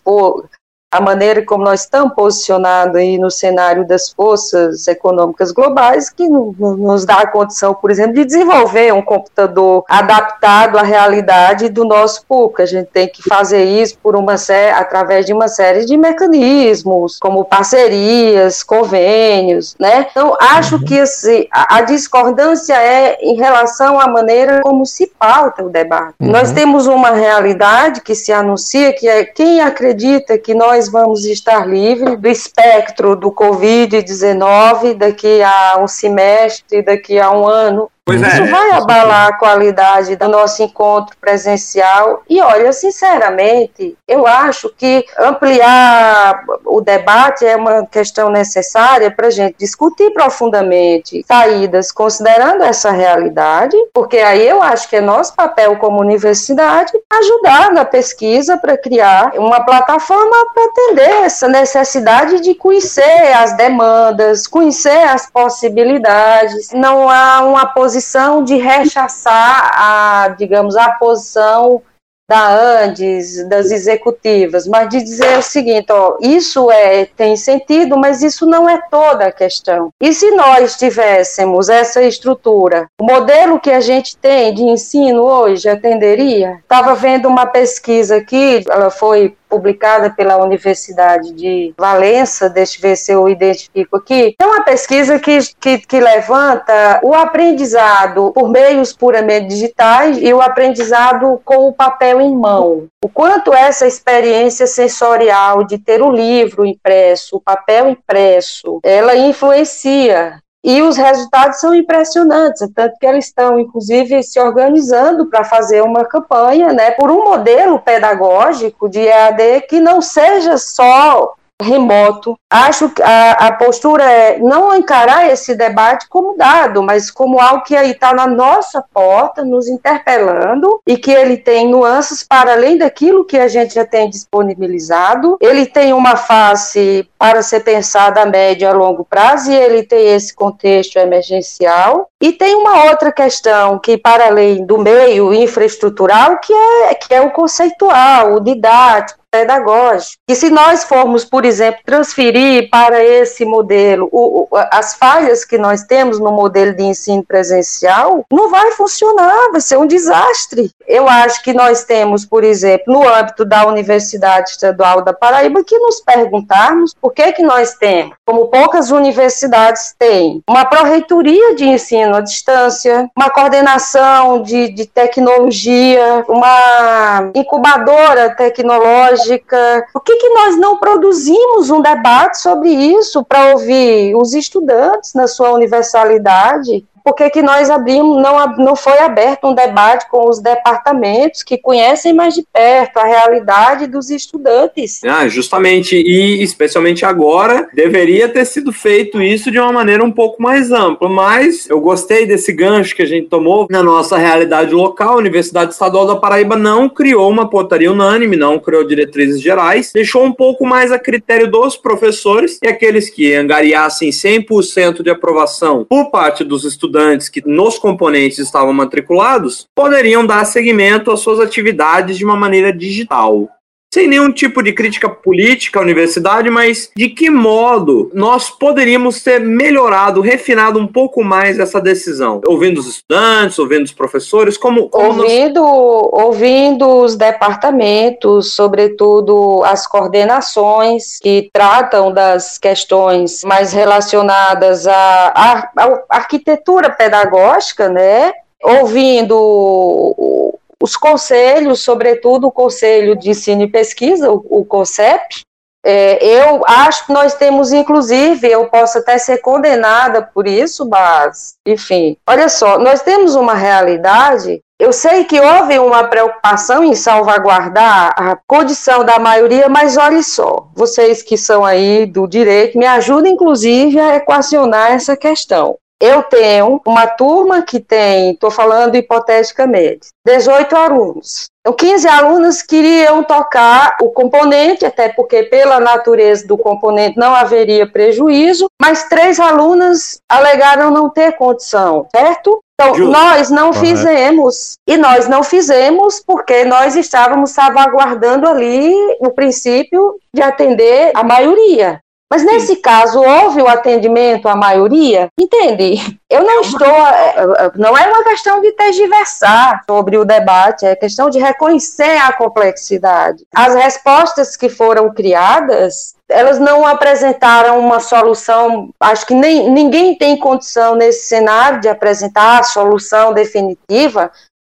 a 0.93 1.01
maneira 1.01 1.43
como 1.43 1.65
nós 1.65 1.81
estamos 1.81 2.15
posicionados 2.15 2.97
aí 2.97 3.17
no 3.17 3.31
cenário 3.31 3.87
das 3.87 4.11
forças 4.11 4.87
econômicas 4.87 5.51
globais, 5.51 6.11
que 6.11 6.29
nos 6.29 7.07
dá 7.07 7.21
a 7.21 7.27
condição, 7.27 7.73
por 7.73 7.91
exemplo, 7.91 8.13
de 8.13 8.27
desenvolver 8.27 8.93
um 8.93 9.01
computador 9.01 9.85
adaptado 9.89 10.77
à 10.77 10.83
realidade 10.83 11.71
do 11.71 11.83
nosso 11.85 12.27
público. 12.27 12.61
A 12.61 12.67
gente 12.67 12.89
tem 12.89 13.09
que 13.09 13.23
fazer 13.23 13.65
isso 13.65 13.97
por 14.03 14.15
uma 14.15 14.37
série, 14.37 14.73
através 14.73 15.25
de 15.25 15.33
uma 15.33 15.49
série 15.49 15.87
de 15.87 15.97
mecanismos, 15.97 17.19
como 17.19 17.43
parcerias, 17.43 18.63
convênios, 18.63 19.75
né? 19.81 20.07
Então, 20.11 20.37
acho 20.39 20.79
que 20.85 21.01
assim, 21.01 21.47
a, 21.51 21.77
a 21.77 21.81
discordância 21.81 22.75
é 22.75 23.17
em 23.23 23.35
relação 23.35 23.99
à 23.99 24.07
maneira 24.07 24.61
como 24.61 24.85
se 24.85 25.07
pauta 25.19 25.65
o 25.65 25.71
debate. 25.71 26.17
Uhum. 26.21 26.31
Nós 26.31 26.53
temos 26.53 26.87
uma 26.87 27.13
realidade 27.13 28.03
que 28.03 28.15
se 28.15 28.31
anuncia, 28.31 28.93
que 28.93 29.09
é 29.09 29.25
quem 29.25 29.63
acredita 29.63 30.37
que 30.37 30.53
nós 30.53 30.82
nós 30.83 30.91
vamos 30.91 31.25
estar 31.27 31.65
livres 31.69 32.19
do 32.19 32.29
espectro 32.29 33.15
do 33.15 33.31
Covid-19 33.31 34.95
daqui 34.95 35.41
a 35.41 35.79
um 35.79 35.87
semestre, 35.87 36.83
daqui 36.83 37.21
a 37.21 37.31
um 37.31 37.47
ano. 37.47 37.89
Pois 38.05 38.21
Isso 38.21 38.43
é. 38.43 38.47
vai 38.47 38.71
abalar 38.73 39.29
a 39.29 39.39
qualidade 39.39 40.17
do 40.17 40.29
nosso 40.29 40.61
encontro 40.61 41.17
presencial. 41.21 42.23
E 42.29 42.41
olha, 42.41 42.73
sinceramente, 42.73 43.97
eu 44.09 44.27
acho 44.27 44.69
que 44.77 45.05
ampliar 45.17 46.43
o 46.65 46.81
debate 46.81 47.47
é 47.47 47.55
uma 47.55 47.87
questão 47.87 48.29
necessária 48.29 49.09
para 49.09 49.29
a 49.29 49.31
gente 49.31 49.55
discutir 49.57 50.11
profundamente 50.11 51.25
saídas 51.29 51.93
considerando 51.93 52.65
essa 52.65 52.91
realidade, 52.91 53.77
porque 53.95 54.19
aí 54.19 54.49
eu 54.49 54.61
acho 54.61 54.89
que 54.89 54.97
é 54.97 55.01
nosso 55.01 55.37
papel 55.37 55.77
como 55.77 56.01
universidade 56.01 56.93
ajudar 57.09 57.71
na 57.71 57.85
pesquisa 57.85 58.57
para 58.57 58.77
criar 58.77 59.33
uma 59.37 59.65
plataforma 59.65 60.37
para 60.53 60.65
atender 60.65 61.25
essa 61.25 61.47
necessidade 61.47 62.41
de 62.41 62.53
conhecer 62.57 63.33
as 63.33 63.57
demandas, 63.57 64.49
conhecer 64.49 65.05
as 65.05 65.31
possibilidades. 65.31 66.71
Não 66.73 67.09
há 67.09 67.45
uma 67.45 67.67
posição 67.67 67.92
posição 67.93 68.43
de 68.43 68.57
rechaçar 68.57 69.71
a, 69.75 70.35
digamos, 70.39 70.77
a 70.77 70.93
posição 70.93 71.83
da 72.27 72.83
Andes, 72.83 73.47
das 73.47 73.71
executivas, 73.71 74.67
mas 74.67 74.89
de 74.89 75.03
dizer 75.03 75.37
o 75.37 75.43
seguinte, 75.43 75.93
ó, 75.93 76.17
isso 76.23 76.71
é 76.71 77.05
tem 77.05 77.37
sentido, 77.37 77.99
mas 77.99 78.23
isso 78.23 78.47
não 78.47 78.67
é 78.67 78.81
toda 78.91 79.27
a 79.27 79.33
questão. 79.33 79.91
E 80.01 80.15
se 80.15 80.31
nós 80.31 80.77
tivéssemos 80.77 81.69
essa 81.69 82.03
estrutura, 82.03 82.87
o 82.99 83.05
modelo 83.05 83.61
que 83.61 83.71
a 83.71 83.81
gente 83.81 84.17
tem 84.17 84.55
de 84.55 84.63
ensino 84.63 85.21
hoje 85.21 85.69
atenderia? 85.69 86.61
Estava 86.63 86.95
vendo 86.95 87.29
uma 87.29 87.45
pesquisa 87.45 88.17
aqui, 88.17 88.65
ela 88.67 88.89
foi 88.89 89.37
publicada 89.53 90.09
pela 90.09 90.43
Universidade 90.43 91.35
de 91.35 91.75
Valença, 91.77 92.49
deixa 92.49 92.79
eu 92.79 92.81
ver 92.81 92.97
se 92.97 93.13
eu 93.13 93.29
identifico 93.29 93.99
aqui, 93.99 94.35
é 94.41 94.47
uma 94.47 94.65
pesquisa 94.65 95.19
que, 95.19 95.39
que, 95.61 95.77
que 95.77 96.01
levanta 96.01 97.01
o 97.03 97.13
aprendizado 97.13 98.33
por 98.33 98.49
meios 98.49 98.95
puramente 98.95 99.49
digitais 99.49 100.17
e 100.17 100.33
o 100.33 100.41
aprendizado 100.41 101.39
com 101.45 101.69
o 101.69 101.73
papel 101.75 102.19
em 102.23 102.35
mão. 102.35 102.87
O 103.05 103.11
quanto 103.11 103.53
essa 103.53 103.87
experiência 103.87 104.67
sensorial 104.67 105.65
de 105.65 105.77
ter 105.77 106.01
o 106.01 106.11
livro 106.11 106.65
impresso, 106.65 107.37
o 107.37 107.41
papel 107.41 107.91
impresso, 107.91 108.81
ela 108.83 109.15
influencia 109.15 110.41
e 110.65 110.81
os 110.81 110.97
resultados 110.97 111.59
são 111.59 111.75
impressionantes, 111.75 112.69
tanto 112.75 112.97
que 112.99 113.07
eles 113.07 113.27
estão, 113.27 113.59
inclusive, 113.59 114.23
se 114.23 114.39
organizando 114.39 115.27
para 115.27 115.43
fazer 115.43 115.83
uma 115.83 116.05
campanha 116.05 116.73
né, 116.73 116.93
por 116.93 117.11
um 117.11 117.25
modelo 117.25 117.81
pedagógico 117.81 118.89
de 118.89 119.01
EAD 119.01 119.63
que 119.69 119.81
não 119.81 120.01
seja 120.01 120.57
só 120.57 121.35
remoto. 121.63 122.37
Acho 122.51 122.91
que 122.91 123.03
a, 123.03 123.33
a, 123.33 123.53
postura 123.53 124.05
é 124.05 124.39
não 124.39 124.75
encarar 124.77 125.31
esse 125.31 125.55
debate 125.55 126.07
como 126.09 126.37
dado, 126.37 126.83
mas 126.83 127.11
como 127.11 127.41
algo 127.41 127.63
que 127.63 127.75
aí 127.75 127.93
está 127.93 128.13
na 128.13 128.27
nossa 128.27 128.85
porta, 128.93 129.45
nos 129.45 129.69
interpelando, 129.69 130.81
e 130.87 130.99
que 130.99 131.11
ele 131.11 131.37
tem 131.39 131.69
nuances 131.69 132.23
para 132.23 132.53
além 132.53 132.77
daquilo 132.77 133.25
que 133.25 133.39
a 133.39 133.49
gente 133.49 133.75
já 133.75 133.85
tem 133.85 134.11
disponibilizado. 134.11 135.39
Ele 135.41 135.65
tem 135.65 135.93
uma 135.93 136.17
face 136.17 137.09
para 137.19 137.43
ser 137.43 137.61
pensada 137.61 138.23
a 138.23 138.27
médio 138.27 138.67
e 138.67 138.69
a 138.69 138.73
longo 138.73 139.05
prazo, 139.05 139.51
e 139.51 139.55
ele 139.55 139.83
tem 139.83 140.15
esse 140.15 140.35
contexto 140.35 140.97
emergencial. 140.97 142.09
E 142.21 142.33
tem 142.33 142.55
uma 142.55 142.85
outra 142.85 143.11
questão 143.11 143.79
que, 143.79 143.97
para 143.97 144.27
além 144.27 144.65
do 144.65 144.79
meio 144.79 145.33
infraestrutural, 145.33 146.39
que 146.39 146.53
é, 146.53 146.95
que 146.95 147.15
é 147.15 147.21
o 147.21 147.31
conceitual, 147.31 148.35
o 148.35 148.41
didático, 148.41 149.22
pedagógico. 149.33 150.19
E 150.29 150.37
se 150.37 150.51
nós 150.51 150.85
formos, 150.85 151.25
por 151.25 151.47
exemplo, 151.47 151.81
transferir 151.87 152.69
para 152.71 153.03
esse 153.03 153.47
modelo 153.47 154.07
o, 154.13 154.43
o, 154.43 154.49
as 154.71 154.95
falhas 154.95 155.43
que 155.43 155.57
nós 155.57 155.85
temos 155.85 156.21
no 156.21 156.31
modelo 156.31 156.77
de 156.77 156.83
ensino 156.83 157.25
presencial, 157.25 158.25
não 158.31 158.51
vai 158.51 158.73
funcionar, 158.73 159.51
vai 159.51 159.61
ser 159.63 159.79
um 159.79 159.87
desastre. 159.87 160.71
Eu 160.87 161.09
acho 161.09 161.43
que 161.43 161.55
nós 161.55 161.85
temos, 161.85 162.27
por 162.27 162.45
exemplo, 162.45 162.93
no 162.93 163.09
âmbito 163.09 163.45
da 163.47 163.67
Universidade 163.67 164.51
Estadual 164.51 165.03
da 165.03 165.15
Paraíba, 165.15 165.65
que 165.65 165.79
nos 165.79 166.01
perguntarmos 166.01 166.95
por 167.01 167.13
que, 167.15 167.33
que 167.33 167.43
nós 167.43 167.75
temos, 167.75 168.15
como 168.27 168.49
poucas 168.49 168.91
universidades 168.91 169.95
têm, 169.99 170.43
uma 170.47 170.67
pró-reitoria 170.67 171.55
de 171.55 171.65
ensino 171.65 172.17
à 172.17 172.21
distância, 172.21 173.09
uma 173.17 173.31
coordenação 173.31 174.43
de, 174.43 174.69
de 174.69 174.85
tecnologia, 174.87 176.25
uma 176.29 177.31
incubadora 177.35 178.35
tecnológica 178.37 179.22
o 179.95 180.01
que, 180.01 180.17
que 180.17 180.29
nós 180.31 180.59
não 180.59 180.79
produzimos 180.79 181.71
um 181.71 181.81
debate 181.81 182.39
sobre 182.39 182.69
isso 182.71 183.25
para 183.25 183.53
ouvir 183.53 184.15
os 184.17 184.35
estudantes 184.35 185.15
na 185.15 185.27
sua 185.27 185.53
universalidade? 185.53 186.85
Por 187.05 187.15
que, 187.15 187.29
que 187.31 187.43
nós 187.43 187.69
abrimos, 187.69 188.23
não, 188.23 188.57
não 188.57 188.77
foi 188.77 188.99
aberto 188.99 189.49
um 189.49 189.55
debate 189.55 190.09
com 190.09 190.29
os 190.29 190.41
departamentos 190.41 191.43
que 191.43 191.59
conhecem 191.59 192.13
mais 192.13 192.35
de 192.35 192.43
perto 192.53 192.99
a 192.99 193.05
realidade 193.05 193.87
dos 193.87 194.11
estudantes. 194.11 195.01
Ah, 195.05 195.27
justamente, 195.29 195.97
e 195.97 196.43
especialmente 196.43 197.05
agora, 197.05 197.69
deveria 197.75 198.29
ter 198.29 198.45
sido 198.45 198.73
feito 198.73 199.21
isso 199.21 199.51
de 199.51 199.59
uma 199.59 199.73
maneira 199.73 200.05
um 200.05 200.13
pouco 200.13 200.41
mais 200.41 200.71
ampla, 200.71 201.09
mas 201.09 201.69
eu 201.69 201.81
gostei 201.81 202.27
desse 202.27 202.53
gancho 202.53 202.95
que 202.95 203.03
a 203.03 203.07
gente 203.07 203.29
tomou 203.29 203.67
na 203.71 203.83
nossa 203.83 204.17
realidade 204.17 204.73
local. 204.73 205.15
A 205.15 205.17
Universidade 205.17 205.73
Estadual 205.73 206.07
da 206.07 206.17
Paraíba 206.17 206.57
não 206.57 206.89
criou 206.89 207.29
uma 207.29 207.49
portaria 207.49 207.91
unânime, 207.91 208.37
não 208.37 208.59
criou 208.59 208.87
diretrizes 208.87 209.41
gerais, 209.41 209.91
deixou 209.93 210.25
um 210.25 210.33
pouco 210.33 210.65
mais 210.65 210.93
a 210.93 210.99
critério 210.99 211.51
dos 211.51 211.77
professores 211.77 212.59
e 212.63 212.69
aqueles 212.69 213.11
que 213.11 213.35
angariassem 213.35 214.11
100% 214.11 215.03
de 215.03 215.11
aprovação 215.11 215.85
por 215.89 216.11
parte 216.11 216.45
dos 216.45 216.65
estudantes 216.65 216.92
estudantes 216.93 217.29
que 217.31 217.43
nos 217.47 217.79
componentes 217.79 218.39
estavam 218.39 218.73
matriculados 218.73 219.67
poderiam 219.75 220.27
dar 220.27 220.45
seguimento 220.45 221.11
às 221.11 221.21
suas 221.21 221.41
atividades 221.41 222.19
de 222.19 222.25
uma 222.25 222.37
maneira 222.37 222.73
digital 222.73 223.49
sem 223.93 224.09
nenhum 224.09 224.33
tipo 224.33 224.63
de 224.63 224.73
crítica 224.73 225.09
política 225.09 225.79
à 225.79 225.83
universidade, 225.83 226.49
mas 226.49 226.91
de 226.97 227.11
que 227.11 227.29
modo 227.29 228.11
nós 228.15 228.49
poderíamos 228.49 229.23
ter 229.23 229.39
melhorado, 229.39 230.23
refinado 230.23 230.79
um 230.79 230.87
pouco 230.87 231.23
mais 231.23 231.59
essa 231.59 231.79
decisão? 231.79 232.41
Ouvindo 232.47 232.79
os 232.79 232.87
estudantes, 232.87 233.59
ouvindo 233.59 233.85
os 233.85 233.93
professores, 233.93 234.57
como. 234.57 234.89
ouvindo, 234.91 235.61
nós... 235.61 236.25
ouvindo 236.25 237.03
os 237.03 237.17
departamentos, 237.17 238.55
sobretudo 238.55 239.63
as 239.65 239.87
coordenações 239.87 241.19
que 241.21 241.51
tratam 241.53 242.11
das 242.11 242.57
questões 242.57 243.45
mais 243.45 243.75
relacionadas 243.75 244.87
à, 244.87 245.33
à, 245.35 245.71
à 245.77 246.03
arquitetura 246.09 246.89
pedagógica, 246.89 247.91
né? 247.91 248.33
Ouvindo 248.65 249.37
os 250.83 250.97
conselhos, 250.97 251.81
sobretudo 251.81 252.49
o 252.49 252.53
Conselho 252.53 253.15
de 253.15 253.31
Ensino 253.31 253.63
e 253.63 253.71
Pesquisa, 253.71 254.33
o, 254.33 254.45
o 254.51 254.65
CONCEP, 254.65 255.43
é, 255.85 256.25
eu 256.25 256.63
acho 256.67 257.07
que 257.07 257.13
nós 257.13 257.35
temos, 257.35 257.73
inclusive, 257.73 258.49
eu 258.49 258.67
posso 258.67 258.99
até 258.99 259.17
ser 259.17 259.39
condenada 259.39 260.23
por 260.23 260.47
isso, 260.47 260.89
mas, 260.89 261.55
enfim, 261.67 262.17
olha 262.27 262.49
só, 262.49 262.79
nós 262.79 263.01
temos 263.03 263.37
uma 263.37 263.55
realidade. 263.55 264.61
Eu 264.79 264.93
sei 264.93 265.25
que 265.25 265.41
houve 265.41 265.79
uma 265.79 266.05
preocupação 266.05 266.83
em 266.83 266.95
salvaguardar 266.97 268.13
a 268.17 268.37
condição 268.47 269.05
da 269.05 269.21
maioria, 269.21 269.69
mas 269.69 269.97
olha 269.97 270.23
só, 270.23 270.69
vocês 270.75 271.23
que 271.23 271.37
são 271.37 271.65
aí 271.65 272.07
do 272.07 272.27
direito, 272.27 272.77
me 272.77 272.87
ajudem, 272.87 273.35
inclusive, 273.35 274.01
a 274.01 274.17
equacionar 274.17 274.93
essa 274.93 275.17
questão 275.17 275.79
eu 276.03 276.21
tenho 276.25 276.81
uma 276.85 277.07
turma 277.07 277.63
que 277.63 277.79
tem, 277.79 278.33
estou 278.33 278.51
falando 278.51 278.97
hipoteticamente, 278.97 280.09
18 280.27 280.75
alunos. 280.75 281.47
Então, 281.61 281.73
15 281.73 282.09
alunos 282.09 282.61
queriam 282.61 283.23
tocar 283.23 283.97
o 284.03 284.11
componente, 284.11 284.85
até 284.85 285.11
porque, 285.11 285.45
pela 285.45 285.79
natureza 285.79 286.45
do 286.45 286.59
componente, 286.59 287.17
não 287.17 287.33
haveria 287.33 287.87
prejuízo, 287.89 288.67
mas 288.81 289.09
três 289.09 289.39
alunas 289.39 290.19
alegaram 290.29 290.91
não 290.91 291.09
ter 291.09 291.37
condição, 291.37 292.09
certo? 292.13 292.59
Então, 292.75 292.97
Justo. 292.97 293.13
nós 293.13 293.49
não 293.49 293.73
fizemos. 293.73 294.73
E 294.89 294.97
nós 294.97 295.29
não 295.29 295.45
fizemos 295.45 296.21
porque 296.21 296.65
nós 296.65 296.97
estávamos 296.97 297.53
salvaguardando 297.53 298.49
ali 298.49 298.93
o 299.21 299.31
princípio 299.31 300.17
de 300.35 300.43
atender 300.43 301.13
a 301.15 301.23
maioria. 301.23 302.01
Mas 302.33 302.45
nesse 302.45 302.77
Sim. 302.77 302.81
caso, 302.81 303.21
houve 303.21 303.61
o 303.61 303.69
atendimento 303.69 304.49
à 304.49 304.57
maioria? 304.57 305.29
Entende? 305.39 306.19
Eu 306.31 306.43
não 306.43 306.63
estou. 306.63 306.89
É, 306.89 307.35
é, 307.37 307.73
não 307.77 307.95
é 307.95 308.09
uma 308.09 308.25
questão 308.25 308.59
de 308.63 308.73
tergiversar 308.73 309.83
sobre 309.87 310.17
o 310.17 310.25
debate, 310.25 310.87
é 310.87 310.97
questão 310.97 311.29
de 311.29 311.39
reconhecer 311.39 312.17
a 312.17 312.33
complexidade. 312.33 313.45
As 313.55 313.75
respostas 313.75 314.57
que 314.57 314.71
foram 314.71 315.13
criadas, 315.13 316.15
elas 316.27 316.59
não 316.59 316.87
apresentaram 316.87 317.79
uma 317.79 318.01
solução. 318.01 318.89
Acho 318.99 319.27
que 319.27 319.35
nem, 319.35 319.71
ninguém 319.71 320.17
tem 320.17 320.39
condição 320.39 320.95
nesse 320.95 321.29
cenário 321.29 321.83
de 321.83 321.89
apresentar 321.91 322.61
a 322.61 322.63
solução 322.63 323.35
definitiva, 323.35 324.33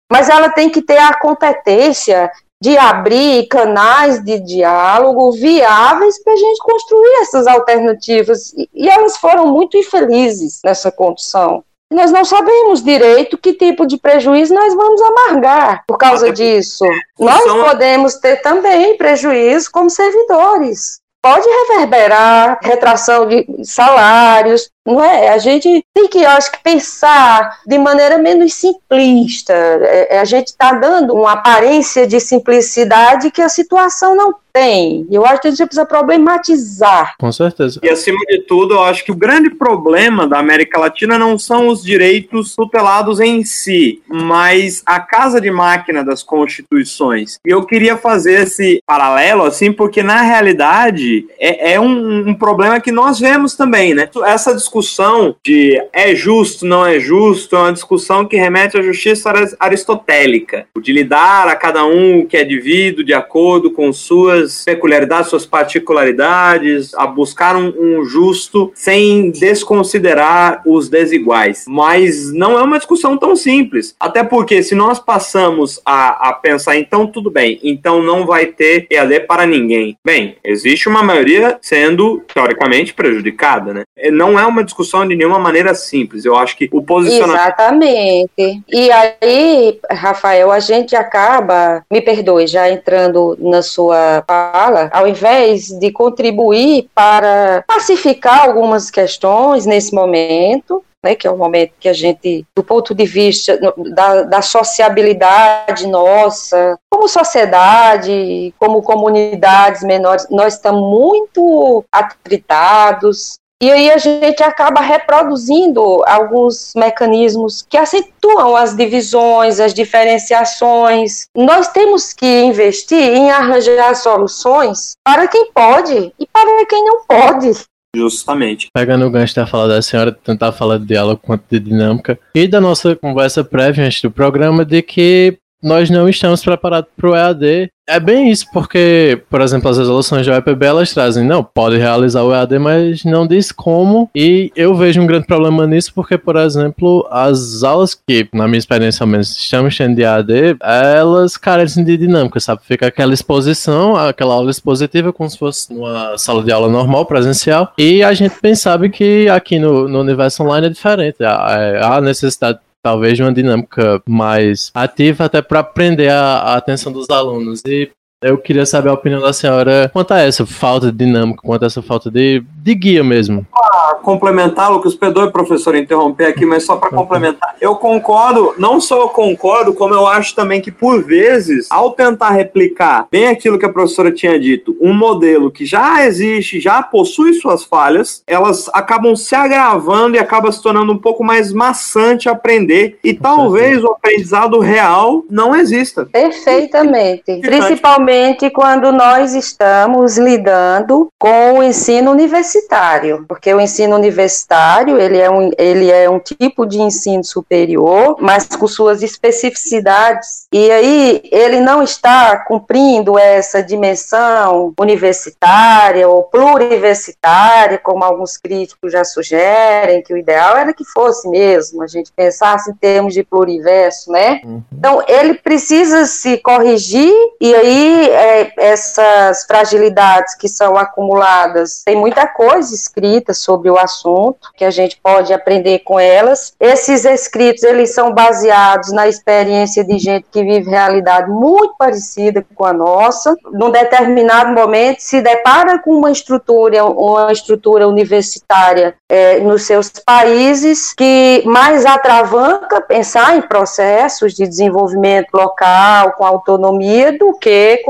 mas 0.09 0.29
ela 0.29 0.47
tem 0.47 0.69
que 0.69 0.81
ter 0.81 0.97
a 0.97 1.13
competência 1.19 2.31
de 2.61 2.77
abrir 2.77 3.47
canais 3.47 4.23
de 4.23 4.39
diálogo 4.39 5.31
viáveis 5.31 6.21
para 6.21 6.33
a 6.33 6.37
gente 6.37 6.59
construir 6.61 7.21
essas 7.21 7.47
alternativas. 7.47 8.53
E, 8.73 8.89
elas 8.89 9.17
foram 9.17 9.47
muito 9.47 9.77
infelizes 9.77 10.59
nessa 10.63 10.91
condição. 10.91 11.63
Nós 11.91 12.11
não 12.11 12.23
sabemos 12.23 12.83
direito 12.83 13.37
que 13.37 13.53
tipo 13.53 13.87
de 13.87 13.97
prejuízo 13.97 14.53
nós 14.53 14.75
vamos 14.75 15.01
amargar 15.01 15.83
por 15.87 15.97
causa 15.97 16.31
disso. 16.31 16.85
Nós 17.17 17.43
podemos 17.43 18.15
ter 18.15 18.41
também 18.41 18.95
prejuízo 18.95 19.71
como 19.71 19.89
servidores 19.89 20.99
pode 21.21 21.45
reverberar 21.47 22.59
retração 22.61 23.27
de 23.27 23.45
salários, 23.63 24.69
não 24.85 25.03
é? 25.03 25.29
A 25.29 25.37
gente 25.37 25.83
tem 25.93 26.07
que, 26.07 26.19
eu 26.19 26.29
acho 26.29 26.51
que, 26.51 26.63
pensar 26.63 27.59
de 27.65 27.77
maneira 27.77 28.17
menos 28.17 28.53
simplista. 28.53 29.53
É, 29.53 30.15
é 30.15 30.19
a 30.19 30.25
gente 30.25 30.47
está 30.47 30.71
dando 30.73 31.13
uma 31.13 31.33
aparência 31.33 32.07
de 32.07 32.19
simplicidade 32.19 33.31
que 33.31 33.41
a 33.41 33.49
situação 33.49 34.15
não 34.15 34.33
tem. 34.51 35.07
Eu 35.11 35.25
acho 35.25 35.41
que 35.41 35.47
a 35.47 35.51
gente 35.51 35.65
precisa 35.65 35.85
problematizar. 35.85 37.13
Com 37.19 37.31
certeza. 37.31 37.79
E 37.83 37.89
acima 37.89 38.19
de 38.27 38.39
tudo, 38.47 38.73
eu 38.73 38.83
acho 38.83 39.03
que 39.05 39.11
o 39.11 39.15
grande 39.15 39.49
problema 39.49 40.27
da 40.27 40.39
América 40.39 40.79
Latina 40.79 41.19
não 41.19 41.37
são 41.37 41.67
os 41.67 41.83
direitos 41.83 42.55
tutelados 42.55 43.19
em 43.19 43.43
si, 43.43 44.01
mas 44.07 44.81
a 44.85 44.99
casa 44.99 45.39
de 45.39 45.51
máquina 45.51 46.03
das 46.03 46.23
constituições. 46.23 47.37
E 47.45 47.51
eu 47.51 47.65
queria 47.65 47.95
fazer 47.95 48.43
esse 48.43 48.81
paralelo 48.85 49.43
assim, 49.43 49.71
porque 49.71 50.01
na 50.01 50.21
realidade 50.21 51.08
é, 51.39 51.73
é 51.73 51.79
um, 51.79 52.29
um, 52.29 52.33
problema 52.33 52.79
que 52.79 52.91
nós 52.91 53.19
vemos 53.19 53.55
também, 53.55 53.93
né? 53.93 54.09
Essa 54.25 54.53
discussão 54.53 55.35
de 55.43 55.81
é 55.93 56.15
justo, 56.15 56.65
não 56.65 56.85
é 56.85 56.99
justo, 56.99 57.55
é 57.55 57.59
uma 57.59 57.73
discussão 57.73 58.25
que 58.25 58.37
remete 58.37 58.77
à 58.77 58.81
justiça 58.81 59.31
aristotélica, 59.59 60.65
de 60.81 60.91
lidar 60.91 61.47
a 61.47 61.55
cada 61.55 61.85
um 61.85 62.25
que 62.25 62.37
é 62.37 62.43
devido 62.43 63.03
de 63.03 63.13
acordo 63.13 63.71
com 63.71 63.91
suas 63.91 64.63
peculiaridades, 64.63 65.29
suas 65.29 65.45
particularidades, 65.45 66.93
a 66.95 67.05
buscar 67.05 67.55
um, 67.55 67.73
um 67.79 68.05
justo 68.05 68.71
sem 68.73 69.31
desconsiderar 69.31 70.61
os 70.65 70.89
desiguais. 70.89 71.65
Mas 71.67 72.31
não 72.33 72.57
é 72.57 72.61
uma 72.61 72.77
discussão 72.77 73.17
tão 73.17 73.35
simples, 73.35 73.95
até 73.99 74.23
porque 74.23 74.61
se 74.63 74.75
nós 74.75 74.99
passamos 74.99 75.79
a, 75.85 76.29
a 76.29 76.33
pensar, 76.33 76.77
então 76.77 77.07
tudo 77.07 77.29
bem, 77.29 77.59
então 77.63 78.01
não 78.01 78.25
vai 78.25 78.47
ter 78.47 78.87
EAD 78.89 79.21
para 79.21 79.45
ninguém. 79.45 79.97
Bem, 80.03 80.37
existe 80.43 80.87
uma 80.87 80.98
maioria 81.03 81.57
sendo 81.61 82.21
teoricamente 82.33 82.93
prejudicada, 82.93 83.73
né? 83.73 83.83
Não 84.11 84.39
é 84.39 84.45
uma 84.45 84.63
discussão 84.63 85.07
de 85.07 85.15
nenhuma 85.15 85.39
maneira 85.39 85.73
simples. 85.73 86.25
Eu 86.25 86.35
acho 86.35 86.57
que 86.57 86.69
o 86.71 86.81
posicionamento. 86.81 87.41
Exatamente. 87.41 88.63
E 88.69 88.91
aí, 88.91 89.79
Rafael, 89.91 90.51
a 90.51 90.59
gente 90.59 90.95
acaba, 90.95 91.83
me 91.91 92.01
perdoe, 92.01 92.47
já 92.47 92.69
entrando 92.69 93.37
na 93.39 93.61
sua 93.61 94.23
fala, 94.27 94.89
ao 94.93 95.07
invés 95.07 95.67
de 95.67 95.91
contribuir 95.91 96.87
para 96.93 97.63
pacificar 97.67 98.45
algumas 98.45 98.89
questões 98.89 99.65
nesse 99.65 99.93
momento, 99.93 100.83
né, 101.03 101.15
que 101.15 101.27
é 101.27 101.31
o 101.31 101.37
momento 101.37 101.73
que 101.79 101.87
a 101.87 101.93
gente, 101.93 102.45
do 102.55 102.63
ponto 102.63 102.93
de 102.93 103.05
vista 103.05 103.59
da, 103.93 104.23
da 104.23 104.41
sociabilidade 104.41 105.87
nossa, 105.87 106.77
como 106.89 107.07
sociedade, 107.07 108.53
como 108.59 108.81
comunidades 108.81 109.83
menores, 109.83 110.27
nós 110.29 110.55
estamos 110.55 110.81
muito 110.81 111.83
atritados, 111.91 113.39
e 113.61 113.69
aí 113.69 113.91
a 113.91 113.97
gente 113.97 114.41
acaba 114.41 114.79
reproduzindo 114.79 116.01
alguns 116.07 116.71
mecanismos 116.77 117.61
que 117.61 117.77
acentuam 117.77 118.55
as 118.55 118.73
divisões, 118.73 119.59
as 119.59 119.73
diferenciações. 119.73 121.27
Nós 121.35 121.67
temos 121.67 122.13
que 122.13 122.41
investir 122.43 122.97
em 122.97 123.29
arranjar 123.29 123.95
soluções 123.95 124.93
para 125.03 125.27
quem 125.27 125.51
pode 125.51 126.13
e 126.17 126.25
para 126.27 126.65
quem 126.67 126.85
não 126.85 127.03
pode. 127.03 127.51
Justamente. 127.95 128.67
Pegando 128.73 129.05
o 129.05 129.09
gancho 129.09 129.35
da 129.35 129.47
fala 129.47 129.67
da 129.67 129.81
senhora, 129.81 130.11
tentar 130.11 130.51
falar 130.51 130.77
de 130.77 130.85
diálogo 130.85 131.21
quanto 131.23 131.43
de 131.49 131.59
dinâmica, 131.59 132.19
e 132.35 132.47
da 132.47 132.61
nossa 132.61 132.95
conversa 132.95 133.43
prévia 133.43 133.85
antes 133.85 134.01
do 134.01 134.11
programa, 134.11 134.63
de 134.63 134.81
que 134.81 135.39
nós 135.61 135.89
não 135.89 136.07
estamos 136.07 136.43
preparados 136.43 136.89
para 136.95 137.09
o 137.09 137.15
EAD 137.15 137.69
é 137.89 137.99
bem 137.99 138.29
isso, 138.29 138.45
porque, 138.53 139.19
por 139.31 139.41
exemplo, 139.41 139.67
as 139.67 139.79
resoluções 139.79 140.23
da 140.23 140.33
UEPB 140.33 140.63
elas 140.63 140.93
trazem, 140.93 141.25
não, 141.25 141.43
pode 141.43 141.75
realizar 141.75 142.23
o 142.23 142.31
EAD, 142.31 142.59
mas 142.59 143.03
não 143.03 143.25
diz 143.25 143.51
como. 143.51 144.07
E 144.13 144.51
eu 144.55 144.75
vejo 144.75 145.01
um 145.01 145.07
grande 145.07 145.25
problema 145.25 145.65
nisso, 145.65 145.91
porque, 145.95 146.15
por 146.15 146.35
exemplo, 146.35 147.07
as 147.09 147.63
aulas 147.63 147.95
que, 147.95 148.29
na 148.31 148.47
minha 148.47 148.59
experiência 148.59 149.03
ao 149.03 149.07
menos, 149.07 149.35
estamos 149.35 149.75
tendo 149.75 149.95
de 149.95 150.03
EAD, 150.03 150.57
elas 150.61 151.35
carecem 151.35 151.83
de 151.83 151.97
dinâmica, 151.97 152.39
sabe? 152.39 152.61
Fica 152.63 152.85
aquela 152.85 153.11
exposição, 153.11 153.95
aquela 153.95 154.35
aula 154.35 154.51
expositiva, 154.51 155.11
como 155.11 155.27
se 155.27 155.39
fosse 155.39 155.73
numa 155.73 156.15
sala 156.15 156.43
de 156.43 156.51
aula 156.51 156.69
normal, 156.69 157.07
presencial. 157.07 157.73
E 157.75 158.03
a 158.03 158.13
gente 158.13 158.35
bem 158.39 158.53
sabe 158.53 158.91
que 158.91 159.27
aqui 159.29 159.57
no, 159.57 159.87
no 159.87 159.99
universo 159.99 160.43
online 160.43 160.67
é 160.67 160.69
diferente. 160.69 161.23
Há, 161.23 161.95
há 161.95 162.01
necessidade 162.01 162.59
talvez 162.81 163.19
uma 163.19 163.33
dinâmica 163.33 164.01
mais 164.07 164.71
ativa 164.73 165.25
até 165.25 165.41
para 165.41 165.63
prender 165.63 166.11
a, 166.11 166.39
a, 166.39 166.55
atenção 166.57 166.91
dos 166.91 167.09
alunos. 167.09 167.61
E 167.65 167.91
eu 168.21 168.37
queria 168.37 168.65
saber 168.65 168.89
a 168.89 168.93
opinião 168.93 169.21
da 169.21 169.31
senhora 169.31 169.89
quanto 169.93 170.13
a 170.13 170.19
essa 170.19 170.45
falta 170.45 170.91
de 170.91 171.05
dinâmica, 171.05 171.41
quanto 171.41 171.63
a 171.63 171.67
essa 171.67 171.81
falta 171.81 172.11
de, 172.11 172.43
de 172.57 172.75
guia 172.75 173.01
mesmo. 173.01 173.47
Para 173.49 173.95
complementar, 174.03 174.69
Lucas, 174.69 174.93
perdoe, 174.93 175.31
professor, 175.31 175.73
interromper 175.73 176.25
aqui, 176.25 176.45
mas 176.45 176.65
só 176.65 176.75
para 176.75 176.89
complementar, 176.89 177.55
eu 177.61 177.75
concordo, 177.75 178.55
não 178.57 178.81
só 178.81 179.03
eu 179.03 179.09
concordo, 179.09 179.73
como 179.73 179.93
eu 179.93 180.05
acho 180.05 180.35
também 180.35 180.59
que, 180.59 180.69
por 180.69 181.01
vezes, 181.01 181.67
ao 181.69 181.91
tentar 181.91 182.31
replicar 182.31 183.07
bem 183.09 183.27
aquilo 183.27 183.57
que 183.57 183.65
a 183.65 183.71
professora 183.71 184.11
tinha 184.11 184.37
dito, 184.37 184.75
um 184.81 184.93
modelo 184.93 185.49
que 185.49 185.65
já 185.65 186.05
existe, 186.05 186.59
já 186.59 186.83
possui 186.83 187.33
suas 187.35 187.63
falhas, 187.63 188.21
elas 188.27 188.69
acabam 188.73 189.15
se 189.15 189.33
agravando 189.33 190.17
e 190.17 190.19
acaba 190.19 190.51
se 190.51 190.61
tornando 190.61 190.91
um 190.91 190.97
pouco 190.97 191.23
mais 191.23 191.53
maçante 191.53 192.27
aprender, 192.27 192.99
e 193.01 193.13
talvez 193.13 193.81
o 193.81 193.91
aprendizado 193.91 194.59
real 194.59 195.23
não 195.29 195.55
exista. 195.55 196.05
Perfeitamente. 196.05 197.39
Principalmente 197.39 198.08
principalmente 198.09 198.49
quando 198.49 198.91
nós 198.91 199.35
estamos 199.35 200.17
lidando 200.17 201.11
com 201.19 201.59
o 201.59 201.63
ensino 201.63 202.09
universitário, 202.09 203.23
porque 203.27 203.53
o 203.53 203.61
ensino 203.61 203.95
universitário 203.95 204.99
ele 204.99 205.19
é 205.19 205.29
um, 205.29 205.51
ele 205.59 205.91
é 205.91 206.09
um 206.09 206.19
tipo 206.19 206.65
de 206.65 206.81
ensino 206.81 207.23
superior, 207.23 208.17
mas 208.19 208.47
com 208.47 208.67
suas 208.67 209.03
especificidades. 209.03 210.47
E 210.51 210.71
aí 210.71 211.21
ele 211.31 211.59
não 211.59 211.83
está 211.83 212.37
cumprindo 212.37 213.19
essa 213.19 213.61
dimensão 213.61 214.73
universitária 214.79 216.07
ou 216.09 216.23
pluriversitária, 216.23 217.77
como 217.77 218.03
alguns 218.03 218.37
críticos 218.37 218.91
já 218.91 219.03
sugerem, 219.03 220.01
que 220.01 220.13
o 220.13 220.17
ideal 220.17 220.57
era 220.57 220.73
que 220.73 220.83
fosse 220.83 221.29
mesmo, 221.29 221.83
a 221.83 221.87
gente 221.87 222.11
pensasse 222.11 222.71
em 222.71 222.73
termos 222.73 223.13
de 223.13 223.23
pluriverso, 223.23 224.11
né? 224.11 224.41
Uhum. 224.43 224.63
Então 224.73 225.03
ele 225.07 225.35
precisa 225.35 226.05
se 226.07 226.37
corrigir 226.39 227.13
e 227.39 227.53
aí 227.53 227.98
é, 228.07 228.51
essas 228.57 229.45
fragilidades 229.45 230.35
que 230.35 230.47
são 230.47 230.77
acumuladas, 230.77 231.83
tem 231.85 231.95
muita 231.95 232.27
coisa 232.27 232.73
escrita 232.73 233.33
sobre 233.33 233.69
o 233.69 233.77
assunto 233.77 234.49
que 234.55 234.65
a 234.65 234.71
gente 234.71 234.99
pode 235.01 235.33
aprender 235.33 235.79
com 235.79 235.99
elas. 235.99 236.53
Esses 236.59 237.05
escritos 237.05 237.63
eles 237.63 237.93
são 237.93 238.13
baseados 238.13 238.91
na 238.91 239.07
experiência 239.07 239.83
de 239.83 239.97
gente 239.97 240.27
que 240.31 240.43
vive 240.43 240.69
realidade 240.69 241.29
muito 241.29 241.75
parecida 241.77 242.45
com 242.55 242.65
a 242.65 242.73
nossa. 242.73 243.35
Num 243.51 243.71
determinado 243.71 244.51
momento 244.51 244.99
se 244.99 245.21
depara 245.21 245.79
com 245.79 245.91
uma 245.91 246.11
estrutura, 246.11 246.85
uma 246.85 247.31
estrutura 247.31 247.87
universitária 247.87 248.95
é, 249.07 249.39
nos 249.39 249.63
seus 249.63 249.89
países 249.89 250.93
que 250.93 251.43
mais 251.45 251.85
atravanca 251.85 252.81
pensar 252.81 253.37
em 253.37 253.41
processos 253.41 254.33
de 254.33 254.47
desenvolvimento 254.47 255.33
local 255.33 256.13
com 256.13 256.25
autonomia 256.25 257.17
do 257.17 257.37
que 257.37 257.81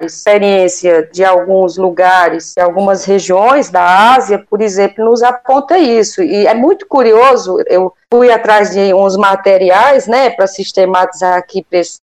A 0.00 0.06
experiência 0.06 1.08
de 1.12 1.24
alguns 1.24 1.76
lugares, 1.76 2.54
de 2.56 2.62
algumas 2.62 3.04
regiões 3.04 3.70
da 3.70 4.14
Ásia, 4.14 4.44
por 4.48 4.60
exemplo, 4.60 5.04
nos 5.04 5.22
aponta 5.22 5.78
isso. 5.78 6.22
E 6.22 6.46
é 6.46 6.54
muito 6.54 6.86
curioso, 6.86 7.56
eu 7.66 7.92
fui 8.12 8.30
atrás 8.30 8.70
de 8.70 8.94
uns 8.94 9.16
materiais, 9.16 10.06
né, 10.06 10.30
para 10.30 10.46
sistematizar 10.46 11.36
aqui 11.36 11.64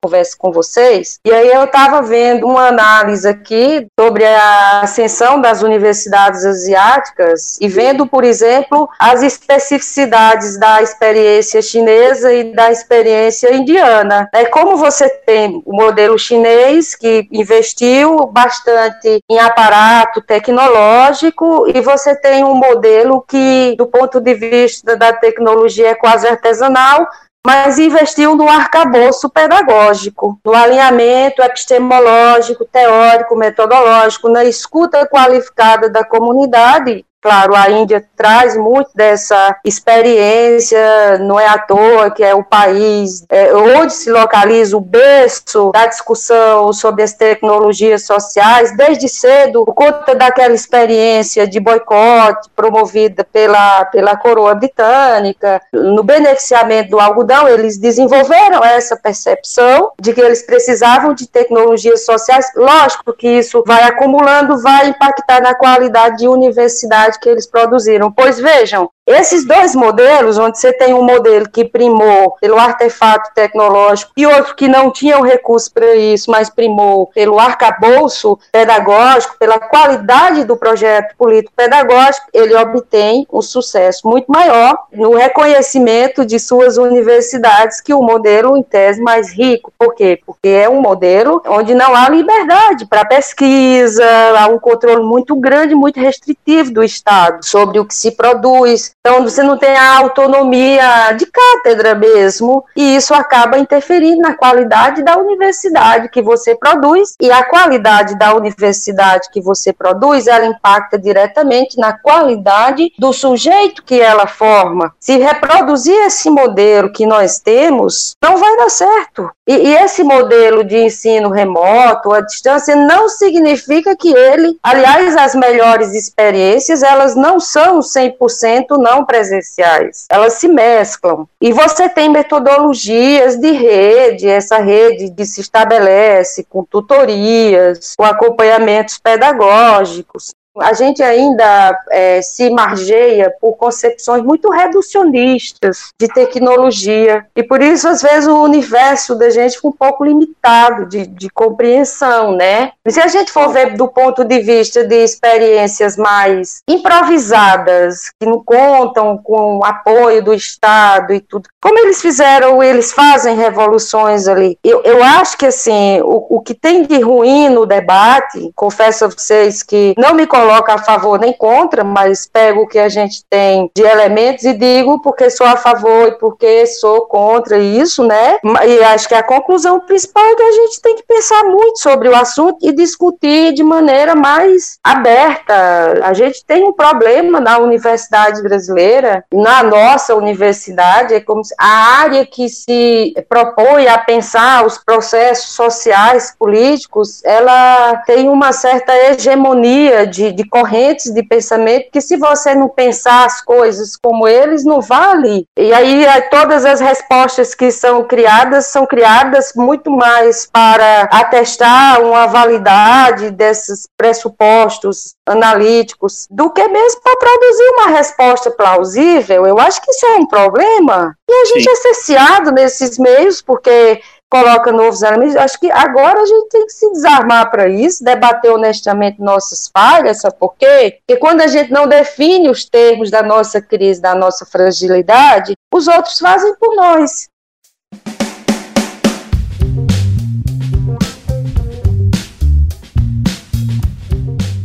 conversa 0.04 0.36
com 0.38 0.52
vocês. 0.52 1.18
E 1.24 1.32
aí 1.32 1.48
eu 1.48 1.64
estava 1.64 2.02
vendo 2.02 2.46
uma 2.46 2.68
análise 2.68 3.26
aqui 3.26 3.86
sobre 3.98 4.24
a 4.24 4.82
ascensão 4.82 5.40
das 5.40 5.62
universidades 5.62 6.44
asiáticas 6.44 7.58
e 7.58 7.68
vendo, 7.68 8.06
por 8.06 8.22
exemplo, 8.22 8.86
as 8.98 9.22
especificidades 9.22 10.58
da 10.58 10.82
experiência 10.82 11.62
chinesa 11.62 12.32
e 12.34 12.52
da 12.54 12.70
experiência 12.70 13.54
indiana. 13.54 14.28
É 14.34 14.44
como 14.44 14.76
você 14.76 15.08
tem 15.08 15.62
o 15.64 15.74
modelo 15.74 16.18
chinês 16.18 16.94
que 16.94 17.26
investiu 17.32 18.26
bastante 18.26 19.20
em 19.30 19.38
aparato 19.38 20.20
tecnológico 20.20 21.66
e 21.74 21.80
você 21.80 22.14
tem 22.14 22.44
um 22.44 22.54
modelo 22.54 23.24
que, 23.26 23.74
do 23.78 23.86
ponto 23.86 24.20
de 24.20 24.34
vista 24.34 24.96
da 24.96 25.14
tecnologia, 25.14 25.88
é 25.88 25.94
quase 25.94 26.26
artesanal, 26.28 27.08
mas 27.46 27.78
investiu 27.78 28.34
no 28.34 28.48
arcabouço 28.48 29.28
pedagógico, 29.28 30.40
no 30.44 30.54
alinhamento 30.54 31.42
epistemológico, 31.42 32.64
teórico, 32.64 33.36
metodológico, 33.36 34.30
na 34.30 34.44
escuta 34.44 35.06
qualificada 35.06 35.90
da 35.90 36.02
comunidade 36.02 37.04
Claro, 37.24 37.56
a 37.56 37.70
Índia 37.70 38.04
traz 38.14 38.54
muito 38.54 38.90
dessa 38.94 39.56
experiência, 39.64 41.16
não 41.20 41.40
é 41.40 41.46
à 41.46 41.56
toa 41.56 42.10
que 42.10 42.22
é 42.22 42.34
o 42.34 42.44
país 42.44 43.24
é, 43.30 43.50
onde 43.54 43.94
se 43.94 44.10
localiza 44.10 44.76
o 44.76 44.80
berço 44.80 45.72
da 45.72 45.86
discussão 45.86 46.70
sobre 46.74 47.02
as 47.02 47.14
tecnologias 47.14 48.04
sociais, 48.04 48.76
desde 48.76 49.08
cedo, 49.08 49.64
por 49.64 49.72
conta 49.72 50.14
daquela 50.14 50.52
experiência 50.52 51.48
de 51.48 51.58
boicote 51.58 52.50
promovida 52.54 53.24
pela, 53.24 53.86
pela 53.86 54.18
coroa 54.18 54.54
britânica, 54.54 55.62
no 55.72 56.02
beneficiamento 56.02 56.90
do 56.90 57.00
algodão, 57.00 57.48
eles 57.48 57.78
desenvolveram 57.78 58.62
essa 58.62 58.98
percepção 58.98 59.92
de 59.98 60.12
que 60.12 60.20
eles 60.20 60.42
precisavam 60.42 61.14
de 61.14 61.26
tecnologias 61.26 62.04
sociais. 62.04 62.52
Lógico 62.54 63.14
que 63.14 63.28
isso 63.28 63.64
vai 63.66 63.82
acumulando, 63.84 64.60
vai 64.60 64.88
impactar 64.88 65.40
na 65.40 65.54
qualidade 65.54 66.18
de 66.18 66.28
universidade 66.28 67.13
que 67.16 67.28
eles 67.28 67.46
produziram. 67.46 68.12
Pois 68.12 68.38
vejam, 68.38 68.90
Esses 69.06 69.44
dois 69.44 69.74
modelos, 69.74 70.38
onde 70.38 70.58
você 70.58 70.72
tem 70.72 70.94
um 70.94 71.02
modelo 71.02 71.46
que 71.46 71.62
primou 71.62 72.38
pelo 72.40 72.58
artefato 72.58 73.30
tecnológico 73.34 74.10
e 74.16 74.24
outro 74.24 74.54
que 74.54 74.66
não 74.66 74.90
tinha 74.90 75.18
o 75.18 75.22
recurso 75.22 75.70
para 75.74 75.94
isso, 75.94 76.30
mas 76.30 76.48
primou 76.48 77.08
pelo 77.08 77.38
arcabouço 77.38 78.38
pedagógico, 78.50 79.36
pela 79.38 79.58
qualidade 79.58 80.44
do 80.44 80.56
projeto 80.56 81.14
político-pedagógico, 81.18 82.28
ele 82.32 82.54
obtém 82.54 83.26
um 83.30 83.42
sucesso 83.42 84.08
muito 84.08 84.32
maior 84.32 84.74
no 84.90 85.14
reconhecimento 85.14 86.24
de 86.24 86.38
suas 86.38 86.78
universidades 86.78 87.82
que 87.82 87.92
o 87.92 88.00
modelo, 88.00 88.56
em 88.56 88.62
tese, 88.62 89.02
mais 89.02 89.30
rico. 89.30 89.70
Por 89.78 89.94
quê? 89.94 90.18
Porque 90.24 90.48
é 90.48 90.66
um 90.66 90.80
modelo 90.80 91.42
onde 91.46 91.74
não 91.74 91.94
há 91.94 92.08
liberdade 92.08 92.86
para 92.86 93.04
pesquisa, 93.04 94.06
há 94.38 94.46
um 94.46 94.58
controle 94.58 95.04
muito 95.04 95.36
grande, 95.36 95.74
muito 95.74 96.00
restritivo 96.00 96.72
do 96.72 96.82
Estado 96.82 97.44
sobre 97.44 97.78
o 97.78 97.84
que 97.84 97.94
se 97.94 98.12
produz. 98.12 98.93
Então, 99.06 99.22
você 99.22 99.42
não 99.42 99.58
tem 99.58 99.76
a 99.76 99.98
autonomia 99.98 101.12
de 101.12 101.26
cátedra 101.26 101.94
mesmo, 101.94 102.64
e 102.74 102.96
isso 102.96 103.12
acaba 103.12 103.58
interferindo 103.58 104.22
na 104.22 104.34
qualidade 104.34 105.02
da 105.02 105.18
universidade 105.18 106.08
que 106.08 106.22
você 106.22 106.54
produz, 106.54 107.14
e 107.20 107.30
a 107.30 107.44
qualidade 107.44 108.18
da 108.18 108.34
universidade 108.34 109.28
que 109.30 109.42
você 109.42 109.74
produz, 109.74 110.26
ela 110.26 110.46
impacta 110.46 110.98
diretamente 110.98 111.76
na 111.78 111.92
qualidade 111.92 112.94
do 112.98 113.12
sujeito 113.12 113.82
que 113.84 114.00
ela 114.00 114.26
forma. 114.26 114.94
Se 114.98 115.18
reproduzir 115.18 115.94
esse 116.06 116.30
modelo 116.30 116.90
que 116.90 117.04
nós 117.04 117.38
temos, 117.38 118.16
não 118.22 118.38
vai 118.38 118.56
dar 118.56 118.70
certo. 118.70 119.30
E, 119.46 119.54
e 119.54 119.76
esse 119.76 120.02
modelo 120.02 120.64
de 120.64 120.78
ensino 120.78 121.28
remoto, 121.28 122.10
à 122.10 122.22
distância, 122.22 122.74
não 122.74 123.10
significa 123.10 123.94
que 123.94 124.08
ele, 124.16 124.58
aliás, 124.62 125.14
as 125.14 125.34
melhores 125.34 125.92
experiências, 125.92 126.82
elas 126.82 127.14
não 127.14 127.38
são 127.38 127.80
100% 127.80 128.78
não 128.78 128.93
presenciais, 129.02 130.04
elas 130.10 130.34
se 130.34 130.46
mesclam. 130.46 131.26
E 131.40 131.50
você 131.54 131.88
tem 131.88 132.10
metodologias 132.10 133.36
de 133.36 133.50
rede, 133.50 134.28
essa 134.28 134.58
rede 134.58 135.10
que 135.10 135.24
se 135.24 135.40
estabelece 135.40 136.44
com 136.44 136.62
tutorias, 136.62 137.94
com 137.96 138.04
acompanhamentos 138.04 138.98
pedagógicos, 138.98 140.34
a 140.60 140.72
gente 140.72 141.02
ainda 141.02 141.78
é, 141.90 142.22
se 142.22 142.50
margeia 142.50 143.32
por 143.40 143.56
concepções 143.56 144.22
muito 144.22 144.50
reducionistas 144.50 145.92
de 145.98 146.08
tecnologia 146.08 147.26
e 147.34 147.42
por 147.42 147.60
isso 147.60 147.88
às 147.88 148.02
vezes 148.02 148.28
o 148.28 148.42
universo 148.42 149.14
da 149.16 149.30
gente 149.30 149.56
fica 149.56 149.68
um 149.68 149.72
pouco 149.72 150.04
limitado 150.04 150.86
de, 150.86 151.06
de 151.06 151.28
compreensão, 151.30 152.32
né? 152.32 152.72
E 152.84 152.90
se 152.90 153.00
a 153.00 153.08
gente 153.08 153.32
for 153.32 153.48
ver 153.48 153.76
do 153.76 153.88
ponto 153.88 154.24
de 154.24 154.40
vista 154.40 154.84
de 154.86 154.96
experiências 154.96 155.96
mais 155.96 156.62
improvisadas, 156.68 158.10
que 158.18 158.26
não 158.26 158.42
contam 158.44 159.18
com 159.18 159.58
o 159.58 159.64
apoio 159.64 160.22
do 160.22 160.32
Estado 160.34 161.12
e 161.12 161.20
tudo, 161.20 161.48
como 161.60 161.78
eles 161.78 162.00
fizeram, 162.00 162.62
eles 162.62 162.92
fazem 162.92 163.36
revoluções 163.36 164.28
ali. 164.28 164.58
Eu, 164.62 164.82
eu 164.82 165.02
acho 165.02 165.36
que 165.36 165.46
assim, 165.46 166.00
o, 166.02 166.36
o 166.36 166.40
que 166.40 166.54
tem 166.54 166.82
de 166.84 167.00
ruim 167.00 167.48
no 167.48 167.66
debate, 167.66 168.50
confesso 168.54 169.04
a 169.04 169.08
vocês 169.08 169.62
que 169.62 169.94
não 169.96 170.14
me 170.14 170.26
a 170.50 170.78
favor 170.78 171.18
nem 171.18 171.32
contra, 171.32 171.84
mas 171.84 172.26
pego 172.26 172.62
o 172.62 172.66
que 172.66 172.78
a 172.78 172.88
gente 172.88 173.24
tem 173.28 173.70
de 173.74 173.82
elementos 173.82 174.44
e 174.44 174.52
digo 174.52 175.00
porque 175.00 175.30
sou 175.30 175.46
a 175.46 175.56
favor 175.56 176.08
e 176.08 176.18
porque 176.18 176.66
sou 176.66 177.02
contra 177.02 177.58
isso, 177.58 178.04
né? 178.04 178.38
E 178.66 178.82
acho 178.84 179.08
que 179.08 179.14
a 179.14 179.22
conclusão 179.22 179.80
principal 179.80 180.24
é 180.24 180.34
que 180.34 180.42
a 180.42 180.52
gente 180.52 180.80
tem 180.80 180.96
que 180.96 181.04
pensar 181.06 181.44
muito 181.44 181.78
sobre 181.78 182.08
o 182.08 182.16
assunto 182.16 182.58
e 182.62 182.72
discutir 182.72 183.52
de 183.52 183.62
maneira 183.62 184.14
mais 184.14 184.78
aberta. 184.82 186.00
A 186.02 186.12
gente 186.12 186.44
tem 186.44 186.64
um 186.64 186.72
problema 186.72 187.40
na 187.40 187.58
universidade 187.58 188.42
brasileira, 188.42 189.24
na 189.32 189.62
nossa 189.62 190.14
universidade, 190.14 191.14
é 191.14 191.20
como 191.20 191.44
se 191.44 191.54
a 191.58 192.00
área 192.02 192.26
que 192.26 192.48
se 192.48 193.14
propõe 193.28 193.86
a 193.86 193.98
pensar 193.98 194.64
os 194.64 194.78
processos 194.78 195.52
sociais, 195.52 196.34
políticos, 196.38 197.22
ela 197.24 197.96
tem 198.06 198.28
uma 198.28 198.52
certa 198.52 198.94
hegemonia 198.96 200.06
de, 200.06 200.32
de 200.34 200.48
correntes 200.48 201.12
de 201.12 201.22
pensamento 201.22 201.90
que 201.90 202.00
se 202.00 202.16
você 202.16 202.54
não 202.54 202.68
pensar 202.68 203.24
as 203.24 203.40
coisas 203.40 203.96
como 203.96 204.26
eles, 204.26 204.64
não 204.64 204.80
vale. 204.80 205.46
E 205.56 205.72
aí 205.72 206.04
é, 206.04 206.20
todas 206.22 206.64
as 206.64 206.80
respostas 206.80 207.54
que 207.54 207.70
são 207.70 208.04
criadas 208.04 208.66
são 208.66 208.86
criadas 208.86 209.52
muito 209.54 209.90
mais 209.90 210.46
para 210.46 211.02
atestar 211.04 212.00
uma 212.02 212.26
validade 212.26 213.30
desses 213.30 213.88
pressupostos 213.96 215.14
analíticos 215.26 216.26
do 216.30 216.50
que 216.50 216.66
mesmo 216.68 217.00
para 217.00 217.16
produzir 217.16 217.68
uma 217.70 217.88
resposta 217.88 218.50
plausível. 218.50 219.46
Eu 219.46 219.58
acho 219.58 219.80
que 219.80 219.90
isso 219.90 220.06
é 220.06 220.16
um 220.16 220.26
problema. 220.26 221.16
E 221.28 221.32
a 221.32 221.44
gente 221.46 221.64
Sim. 221.64 221.70
é 221.70 221.76
cerceado 221.76 222.52
nesses 222.52 222.98
meios 222.98 223.40
porque 223.40 224.02
coloca 224.34 224.72
novos 224.72 225.00
elementos. 225.02 225.36
Acho 225.36 225.60
que 225.60 225.70
agora 225.70 226.20
a 226.20 226.26
gente 226.26 226.48
tem 226.48 226.66
que 226.66 226.72
se 226.72 226.90
desarmar 226.90 227.52
para 227.52 227.68
isso, 227.68 228.02
debater 228.02 228.50
honestamente 228.50 229.20
nossas 229.20 229.70
falhas, 229.72 230.20
sabe 230.20 230.34
por 230.40 230.56
quê? 230.56 230.98
Porque 231.06 231.20
quando 231.20 231.40
a 231.42 231.46
gente 231.46 231.70
não 231.70 231.86
define 231.86 232.50
os 232.50 232.64
termos 232.64 233.12
da 233.12 233.22
nossa 233.22 233.62
crise, 233.62 234.02
da 234.02 234.12
nossa 234.12 234.44
fragilidade, 234.44 235.54
os 235.72 235.86
outros 235.86 236.18
fazem 236.18 236.52
por 236.56 236.74
nós. 236.74 237.28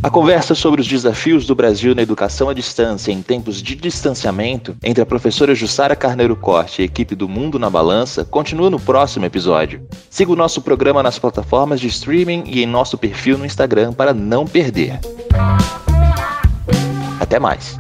A 0.02 0.10
conversa 0.10 0.56
sobre 0.56 0.80
os 0.80 0.88
desafios 0.88 1.46
do 1.46 1.54
Brasil 1.54 1.94
na 1.94 2.02
educação 2.02 2.48
à 2.48 2.54
distância 2.54 3.12
em 3.12 3.22
tempos 3.22 3.62
de 3.62 3.76
distanciamento 3.76 4.78
entre 4.82 5.04
a 5.04 5.06
professora 5.06 5.54
Jussara 5.54 5.94
Carneiro 5.94 6.38
Corte 6.38 6.82
e 6.82 6.84
a 6.84 6.86
equipe 6.86 7.16
do 7.16 7.28
Mundo 7.28 7.60
na 7.60 7.70
Balança 7.70 8.24
continua 8.24 8.70
no 8.70 8.80
próximo 8.80 9.26
episódio. 9.26 9.86
Siga 10.10 10.32
o 10.32 10.38
nosso 10.38 10.62
programa 10.62 11.04
nas 11.04 11.20
plataformas 11.20 11.82
de 11.82 11.88
streaming 11.88 12.44
e 12.48 12.64
em 12.64 12.66
nosso 12.66 12.98
perfil 12.98 13.38
no 13.38 13.46
Instagram 13.46 13.92
para 13.92 14.14
não 14.14 14.48
perder. 14.48 15.02
Até 17.20 17.38
mais! 17.38 17.76